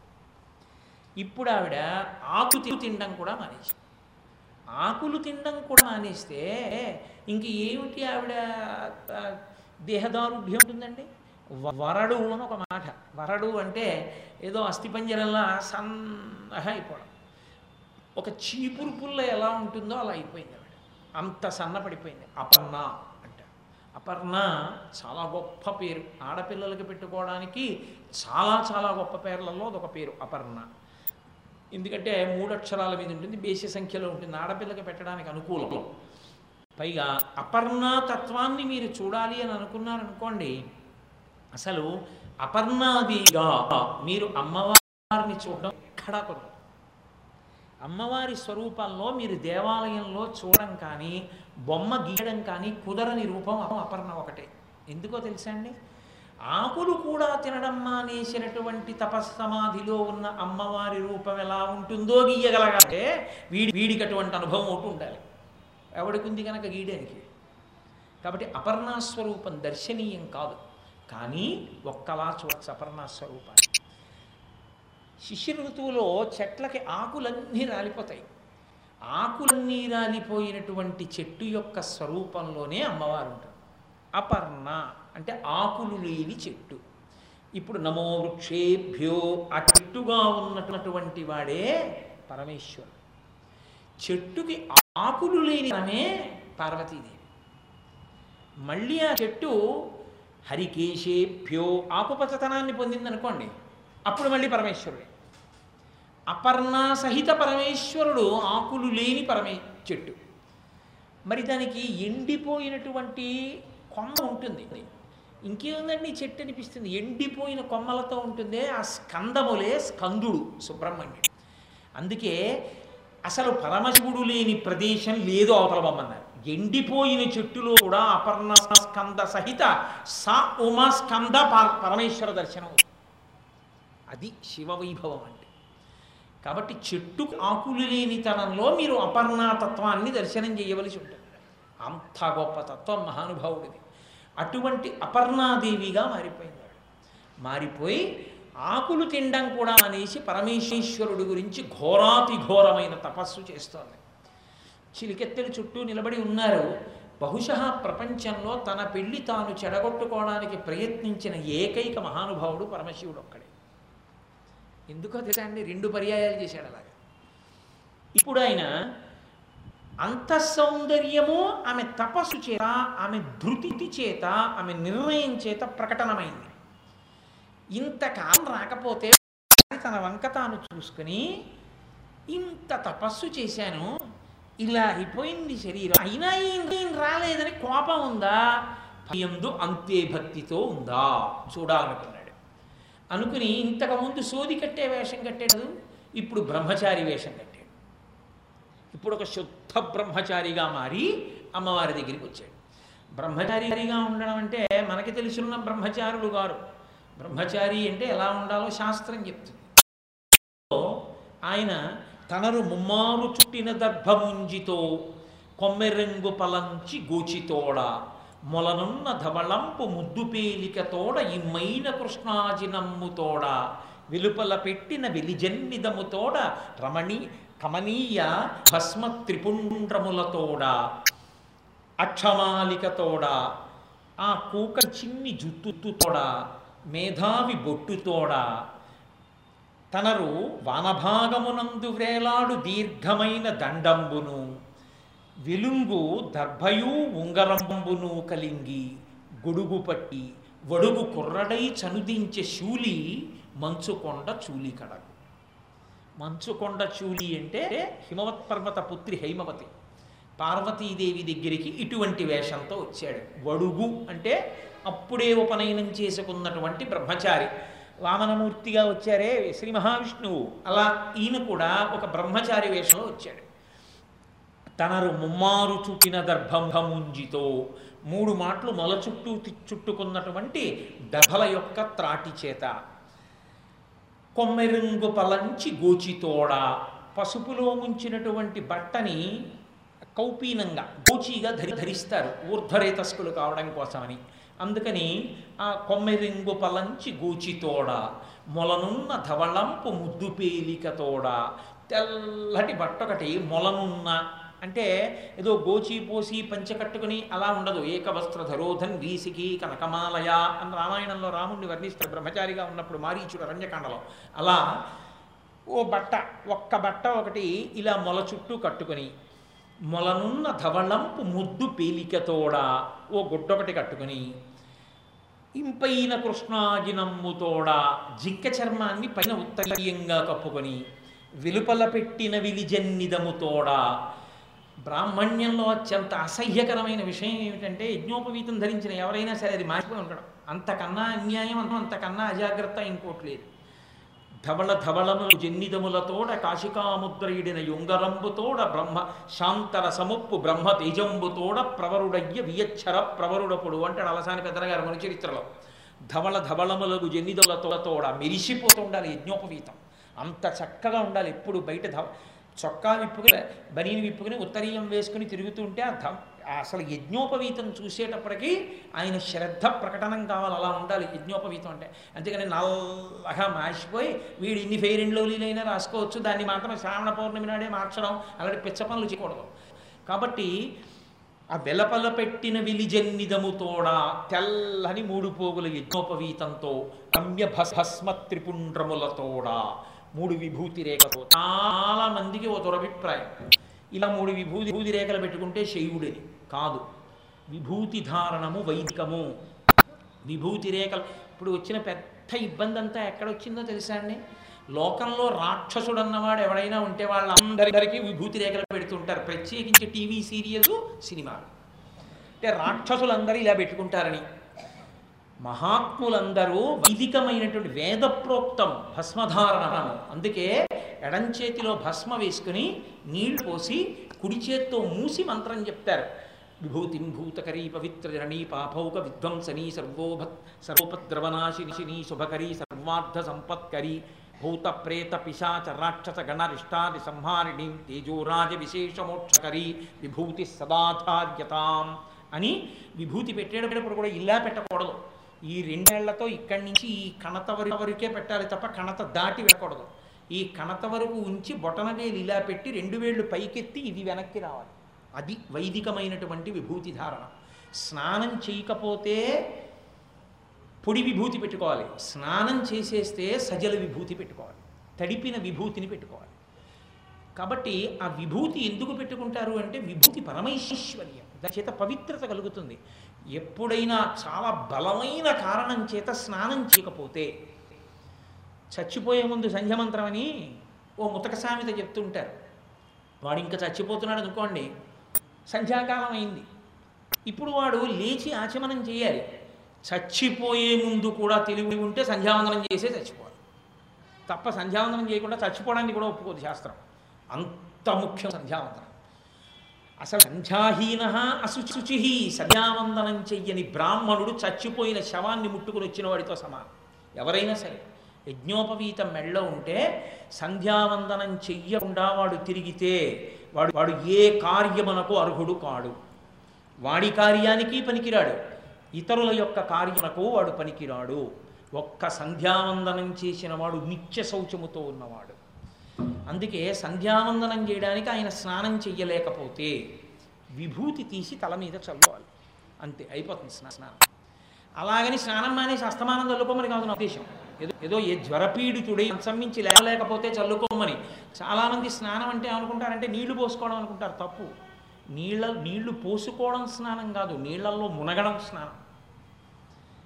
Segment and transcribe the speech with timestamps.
[1.17, 1.76] ఇప్పుడు ఆవిడ
[2.39, 3.74] ఆకు తినడం కూడా మానేసి
[4.86, 6.41] ఆకులు తినడం కూడా మానేస్తే
[7.28, 8.34] ఇంక ఏమిటి ఆవిడ
[9.82, 11.06] దేహదారుఢ్యం ఉంటుందండి
[11.51, 12.83] వరడు అని ఒక మాట.
[13.15, 17.05] వరడు అంటే ఏదో అస్థిపంజరంలా సన్నగా అయిపోవడం.
[18.17, 20.71] ఒక చీపురు పుల్ల ఎలా ఉంటుందో అలా అయిపోయింది ఆవిడ.
[21.17, 22.75] అంత సన్నపడిపోయింది అపర్ణ
[23.23, 23.35] అంట.
[23.95, 24.35] అపర్ణ
[25.05, 26.03] చాలా గొప్ప పేరు.
[26.23, 30.59] ఆడపిల్లలకి పెట్టుకోవడానికి చాలా చాలా గొప్ప పేర్లలో అదొక పేరు అపర్ణ.
[31.73, 34.38] ఎందుకంటే మూడు అక్షరాల మీద ఉంటుంది బేసి సంఖ్యలో ఉంటుంది.
[34.38, 35.93] ఆడపిల్లకి పెట్టడానికి అనుకూలం.
[36.79, 40.65] పైగా అపర్ణ తత్వాన్ని మీరు చూడాలి అని అనుకున్నారనుకోండి
[41.53, 42.01] అసలు
[42.41, 43.47] అపర్ణాదిగా
[44.03, 46.39] మీరు అమ్మవారిని చూడడం ఎక్కడా కూడా
[47.81, 54.47] అమ్మవారి స్వరూపంలో మీరు దేవాలయంలో చూడడం కానీ బొమ్మ గీయడం కానీ కుదరని రూపం అపర్ణ ఒకటే.
[54.89, 55.71] ఎందుకో తెలుసా అండి?
[56.41, 64.65] ఆకులు కూడా తినడం మానేసినటువంటి తపస్సమాధిలో ఉన్న అమ్మవారి రూపం ఎలా ఉంటుందో గీయగలగాలంటే వీడి వీడికి అటువంటి అనుభవం
[64.65, 65.19] ఒకటి ఉండాలి.
[65.95, 67.21] ఎవడికి ఉంది కనుక గీయడానికి.
[68.23, 70.68] కాబట్టి అపర్ణాస్వరూపం దర్శనీయం కాదు.
[71.12, 73.80] కానీ ఒక్కలా చూ సపర్ణ స్వరూపాన్ని.
[75.28, 78.24] శిష్య ఋతువులో చెట్లకి ఆకులన్నీ రాలిపోతాయి.
[79.04, 83.54] ఆకులన్నీ రాలిపోయినటువంటి చెట్టు యొక్క స్వరూపంలోనే అమ్మవారు ఉంటారు
[84.15, 86.80] అపర్ణ అంటే ఆకులు లేని చెట్టు.
[87.56, 91.65] ఇప్పుడు నమో వృక్షేభ్యో ఆ చెట్టుగా ఉన్నటువంటి వాడే
[92.32, 93.00] పరమేశ్వరుడు.
[94.12, 97.19] చెట్టుకి ఆకులు లేని ఆమె పార్వతీదేవి.
[98.58, 99.52] మళ్ళీ ఆ చెట్టు
[100.49, 103.47] హరికేశేభ్యో ఆకుపచ్చతనాన్ని పొందిందనుకోండి
[104.07, 105.03] అప్పుడు మళ్ళీ పరమేశ్వరుడే.
[106.27, 109.59] అపర్ణా సహిత పరమేశ్వరుడు ఆకులు లేని పరమే
[109.91, 110.13] చెట్టు.
[111.27, 113.59] మరి దానికి ఎండిపోయినటువంటి
[113.95, 114.65] కొమ్మ ఉంటుంది.
[115.43, 116.89] ఇంకేముందండి చెట్టు అనిపిస్తుంది?
[116.89, 121.29] ఎండిపోయిన కొమ్మలతో ఉంటుందే ఆ స్కందములే స్కందుడు సుబ్రహ్మణ్యుడు.
[121.97, 122.35] అందుకే
[123.25, 130.25] అసలు పరమశివుడు లేని ప్రదేశం లేదు అవతల బొమ్మన్నారు ఎండిపోయిన చెట్టులో కూడా అపర్ణ స్కంద సహిత స
[130.62, 131.36] ఉమా స్కంద
[131.84, 132.69] పరమేశ్వర దర్శనం.
[134.10, 135.47] అది శివవైభవం అంటే.
[136.45, 141.19] కాబట్టి చెట్టు ఆకులు లేని తనంలో మీరు అపర్ణాతత్వాన్ని దర్శనం చేయవలసి ఉంటుంది.
[141.82, 143.78] అంత గొప్ప తత్వం మహానుభావుడిది.
[144.38, 146.56] అటువంటి అపర్ణాదేవిగా మారిపోయింది
[147.39, 153.98] మారిపోయి ఆకులు తినడం కూడా అనేసి పరమేశ్వరుడి గురించి ఘోరాతి ఘోరమైన తపస్సు చేస్తోంది.
[154.97, 156.82] చిలికెత్తెలు చుట్టూ నిలబడి ఉన్నారు.
[157.21, 157.47] బహుశ
[157.84, 163.45] ప్రపంచంలో తన పెళ్ళి తాను చెడగొట్టుకోవడానికి ప్రయత్నించిన ఏకైక మహానుభావుడు పరమశివుడు ఒక్కడే.
[164.89, 165.63] ఎందుకో తెలుసా అండి?
[165.63, 166.84] రెండు పర్యాయాలు చేశాడు అలాగా.
[168.15, 168.93] ఇప్పుడు ఆయన
[170.02, 172.62] అంత సౌందర్యము ఆమె తపస్సు చేత
[172.99, 176.49] ఆమె ధృతి చేత ఆమె నిర్ణయం చేత ప్రకటనమైంది.
[177.78, 179.12] ఇంతకాలం రాకపోతే
[179.86, 181.43] తన వంక తాను చూసుకుని
[182.30, 183.99] ఇంత తపస్సు చేశాను
[184.60, 186.10] ఇలా అయిపోయింది శరీరం.
[186.10, 188.67] అయినా ఏం రాలేదని కోపం ఉందా?
[189.12, 191.04] భయందు అంతే భక్తితో ఉందా?
[191.58, 192.32] చూడాలనుకున్నాడు.
[193.13, 195.78] అనుకుని ఇంతకుముందు సోది కట్టే వేషం కట్టాడు
[196.15, 197.50] ఇప్పుడు బ్రహ్మచారి వేషం కట్టాడు.
[198.93, 202.60] ఇప్పుడు ఒక శుద్ధ బ్రహ్మచారిగా మారి అమ్మవారి దగ్గరికి వచ్చాడు.
[203.15, 206.67] బ్రహ్మచారిగా ఉండడం అంటే మనకి తెలుసున్న బ్రహ్మచారులు గారు.
[207.17, 209.56] బ్రహ్మచారి అంటే ఎలా ఉండాలో శాస్త్రం చెప్తుంది.
[211.43, 211.74] ఆయన
[212.29, 214.79] తనరు ముమ్మారు చుట్టిన దర్భముంజితో
[215.59, 217.79] కొమ్మెరెంగు పలంచి గోచితోడ
[218.45, 223.45] మొలనున్న ధవళంపు ముద్దు పేలికతోడ ఇమ్మైన కృష్ణాజినమ్ముతోడ
[224.11, 226.37] వెలుపల పెట్టిన వెలిజన్నిదముతోడ
[226.83, 227.19] రమణీ
[227.63, 228.19] కమనీయ
[228.73, 230.63] భస్మ త్రిపుండ్రములతోడ
[231.99, 233.25] అక్షమాలికతోడ
[234.17, 236.17] ఆ కూక చిన్ని జుత్తుతోడ
[236.87, 238.33] మేధావి బొట్టుతోడ
[239.93, 244.60] తనరు వానభాగమునందు వేలాడు దీర్ఘమైన దండంబును
[245.38, 248.91] వెలుంగు దర్భయు ఉంగరంబును కలింగి
[249.47, 250.34] గొడుగు పట్టి
[250.65, 255.10] వడుగు కుర్రడై చనుదించే శూలి మంచుకొండ చూలి కడగు.
[256.19, 257.62] మంచుకొండ చూలి అంటే
[258.08, 259.65] హిమవత్ పర్వత పుత్రి హైమవతి.
[260.39, 263.49] పార్వతీదేవి దగ్గరికి ఇటువంటి వేషంతో వచ్చాడు.
[263.49, 267.47] వడుగు అంటే అప్పుడే ఉపనయనం చేసుకున్నటువంటి బ్రహ్మచారి.
[268.01, 270.51] వామనమూర్తిగా వచ్చారే శ్రీ మహావిష్ణువు.
[270.67, 273.49] అలా ఈయన కూడా ఒక బ్రహ్మచారి వేషంలో వచ్చాడు.
[274.77, 277.69] తనరు ముమ్మారు చూపిన దర్భంభముంజితో
[278.05, 282.81] మూడు మాటలు మొల చుట్టూ తి- చుట్టుకున్నటువంటి దర్భల యొక్క త్రాటి చేత
[284.35, 286.79] కొమ్మెరుంగు పలంచి గోచితోడ
[287.17, 289.45] పసుపులో ముంచినటువంటి బట్టని
[290.17, 292.51] కౌపీనంగా గోచీగా ధరి ధరిస్తారు.
[292.51, 294.17] ఊర్ధ్వరేతస్కులు కావడం కోసమని.
[294.62, 295.08] అందుకని
[295.62, 297.89] ఆ కొమ్మెరింగు పలంచి గూచితోడ
[298.48, 301.28] మొలనున్న ధవళంపు ముద్దు పేలికతోడ
[301.91, 304.10] తెల్లటి బట్ట ఒకటి మొలనున్న
[304.63, 304.86] అంటే
[305.39, 307.82] ఏదో గోచి పోసి పంచె కట్టుకుని అలా ఉండదు.
[307.86, 310.30] ఏకవస్త్ర ధరోధన్ వీసికి కనకమాలయ
[310.62, 314.00] అని రామాయణంలో రాముణ్ణి వర్ణిస్తారు బ్రహ్మచారిగా ఉన్నప్పుడు మారీచుడు అరణ్యకాండలో.
[314.38, 314.58] అలా
[315.67, 316.13] ఓ బట్ట
[316.50, 317.45] ఒక్క బట్ట ఒకటి
[317.76, 319.08] ఇలా మొల చుట్టూ కట్టుకొని
[319.82, 322.56] మొలనున్న ధవళంపు ముద్దు పేలికతోడ
[323.12, 324.22] ఓ గుడ్డొకటి కట్టుకుని
[325.55, 327.69] ఇంపైన కృష్ణాజినమ్ముతోడ
[328.23, 330.75] జింక చర్మాన్ని పైన ఉత్తరీయంగా కప్పుకొని
[331.33, 333.69] వెలుపల పెట్టిన విలిజన్నిదముతోడ
[334.77, 340.23] బ్రాహ్మణ్యంలో అత్యంత అసహ్యకరమైన విషయం ఏమిటంటే యజ్ఞోపవీతం ధరించిన ఎవరైనా సరే అది మాసిపోయి ఉండడం.
[340.49, 343.43] అంతకన్నా అన్యాయం అంతకన్నా అజాగ్రత్త ఇంకోట్లేదు
[344.43, 348.97] ధవళ ధవళములు జన్నిదములతోడ కాశికాముద్రయుడిన యుంగరంబుతోడ బ్రహ్మ
[349.38, 355.43] శాంతర సముప్పు బ్రహ్మ తేజంబుతోడ ప్రవరుడయ్య వియచ్చర ప్రవరుడపుడు అంటాడు అలసాని పెద్దనగారు మన చరిత్రలో.
[356.13, 359.75] ధవళ ధవళములకు జన్నిదములతోడ మెరిసిపోతుండాలి యజ్ఞోపవీతం.
[360.17, 362.06] అంత చక్కగా ఉండాలి ఎప్పుడు బయట ధవ
[362.58, 363.39] చొక్కా విప్పుకుని
[363.71, 366.08] బనీని విప్పుకుని ఉత్తరీయం వేసుకుని తిరుగుతుంటే ఆ ధ
[366.49, 371.05] అసలు యజ్ఞోపవీతం చూసేటప్పటికీ ఆయన శ్రద్ధ ప్రకటనం కావాలి అలా ఉండాలి.
[371.15, 377.69] యజ్ఞోపవీతం అంటే అందుకని నల్లగా మాసిపోయి వీడు ఇన్ని ఫెయిర్ అండ్ రాసుకోవచ్చు దాన్ని మాత్రం శ్రావణ పౌర్ణమి నాడే
[377.69, 379.43] మార్చడం అలాంటి పిచ్చ పనులు చేయకూడదు.
[380.07, 380.77] కాబట్టి
[381.51, 389.75] ఆ వెలపల పెట్టిన విలిజన్నిదముతోడా తెల్లని మూడు పోగుల యజ్ఞోపవీతంతో రమ్య భస్- భస్మ త్రిపుండ్రములతోడా
[390.15, 393.49] మూడు విభూతి రేఖతో చాలా మందికి ఒక దురభిప్రాయం.
[393.93, 396.15] ఇలా మూడు విభూతి విభూతి రేఖలు పెట్టుకుంటే శైవుడిని
[396.51, 396.85] కాదు.
[397.49, 399.35] విభూతి ధారణము వైదికము.
[400.25, 404.17] విభూతి రేఖలు ఇప్పుడు వచ్చిన పెద్ద ఇబ్బంది అంతా ఎక్కడొచ్చిందో తెలుసా అండి?
[404.69, 409.19] లోకంలో రాక్షసుడు అన్నవాడు ఎవడైనా ఉంటే వాళ్ళందరికీ విభూతి రేఖలు పెడుతుంటారు.
[409.19, 411.59] ప్రత్యేకించి టీవీ సీరియల్స్ సినిమాలు.
[412.33, 414.19] అంటే రాక్షసులందరూ ఇలా పెట్టుకుంటారని.
[415.41, 420.12] మహాత్ములందరూ వైదికమైనటువంటి వేదప్రోక్తం భస్మధారణము.
[420.12, 420.67] అందుకే
[421.01, 426.28] ఎడం చేతిలో భస్మ వేసుకుని నీళ్ళు పోసి కుడి చేత్తో మూసి మంత్రం చెప్తారు.
[426.63, 430.24] విభూతిం భూతకరీ పవిత్రజననీ పాపౌక విధ్వంసనీ సర్వోభ
[430.65, 433.93] సర్వోపద్రవనాశినిశినీ శుభకరీ సర్వార్థ సంపత్కరీ
[434.41, 439.65] భూత ప్రేత పిశాచ రాక్షస గణరిష్టాది సంహారిణి తేజోరాజ విశేషమోక్షకరీ
[440.02, 441.88] విభూతి సదాచార్యతాం
[442.38, 442.52] అని
[443.00, 444.95] విభూతి పెట్టేటప్పుడు కూడా ఇలా పెట్టకూడదు.
[445.54, 449.86] ఈ రెండేళ్ళతో ఇక్కడి నుంచి ఈ కణత వరకు వరకే పెట్టాలి తప్ప కణత దాటి పెట్టకూడదు
[450.38, 454.72] ఈ కణత వరకు ఉంచి బొటనవేలు ఇలా పెట్టి రెండు వేళ్ళు పైకెత్తి ఇది వెనక్కి రావాలి.
[455.15, 457.30] అది వైదికమైనటువంటి విభూతి ధారణ.
[457.74, 459.17] స్నానం చేయకపోతే
[460.88, 461.86] పొడి విభూతి పెట్టుకోవాలి.
[461.98, 464.56] స్నానం చేసేస్తే సజల విభూతి పెట్టుకోవాలి.
[465.00, 466.30] తడిపిన విభూతిని పెట్టుకోవాలి.
[467.38, 471.41] కాబట్టి ఆ విభూతి ఎందుకు పెట్టుకుంటారు అంటే విభూతి పరమైశ్వర్యం.
[471.43, 472.78] దాని చేత పవిత్రత కలుగుతుంది.
[473.28, 477.48] ఎప్పుడైనా చాలా బలమైన కారణం చేత స్నానం చేయకపోతే
[478.80, 480.56] చచ్చిపోయే ముందు సంధ్యమంత్రం అని
[481.00, 482.32] ఓ ముతక సామెత చెప్తుంటారు.
[483.24, 484.72] వాడు ఇంకా చచ్చిపోతున్నాడు అనుకోండి
[485.47, 486.41] సంధ్యాకాలం అయింది
[487.28, 489.39] ఇప్పుడు వాడు లేచి ఆచమనం చేయాలి.
[489.89, 493.36] చచ్చిపోయే ముందు కూడా తెలివి ఉంటే సంధ్యావందనం చేసే చచ్చిపోవాలి.
[494.30, 496.73] తప్ప సంధ్యావందనం చేయకుండా చచ్చిపోవడానికి కూడా ఒప్పుకోదు శాస్త్రం.
[497.32, 498.86] అంత ముఖ్యం సంధ్యావందనం.
[500.02, 501.02] అసలు సంధ్యాహీన
[501.43, 506.65] అశుచి సంధ్యావందనం చెయ్యని బ్రాహ్మణుడు చచ్చిపోయిన శవాన్ని ముట్టుకుని వచ్చిన వాడితో సమానం.
[507.15, 507.82] ఎవరైనా సరే
[508.28, 509.78] యజ్ఞోపవీతం మెళ్ళ ఉంటే
[510.32, 512.93] సంధ్యావందనం చెయ్యకుండా వాడు తిరిగితే
[513.53, 515.93] వాడు వాడు ఏ కార్యమునకు అర్హుడు కాడు.
[516.79, 518.59] వాడి కార్యానికి పనికిరాడు.
[518.97, 521.31] ఇతరుల యొక్క కార్యమునకు వాడు పనికిరాడు.
[521.73, 525.39] ఒక్క సంధ్యావందనం చేసిన వాడు నిత్య శౌచముతో ఉన్నవాడు.
[526.29, 529.99] అందుకే సంధ్యావందనం చేయడానికి ఆయన స్నానం చెయ్యలేకపోతే
[530.51, 532.23] విభూతి తీసి తల మీద చల్లవాలి
[532.81, 534.07] అంతే అయిపోతుంది స్నా- స్నానం.
[534.77, 537.25] అలాగని స్నానం మానేసి అస్తమానం చల్లుకోమని కాదు నా ఉద్దేశం.
[537.62, 540.98] ఏదో ఏదో ఏ జ్వరపీడితుడై సంబంధించి లేవలేకపోతే చల్లుకోమని.
[541.41, 544.12] చాలామంది స్నానం అంటే అనుకుంటారంటే నీళ్ళు పోసుకోవడం అనుకుంటారు.
[544.12, 544.69] తప్పు.
[545.12, 547.38] నీళ్ళ నీళ్ళు పోసుకోవడం స్నానం కాదు.
[547.38, 548.72] నీళ్ళల్లో మునగడం స్నానం.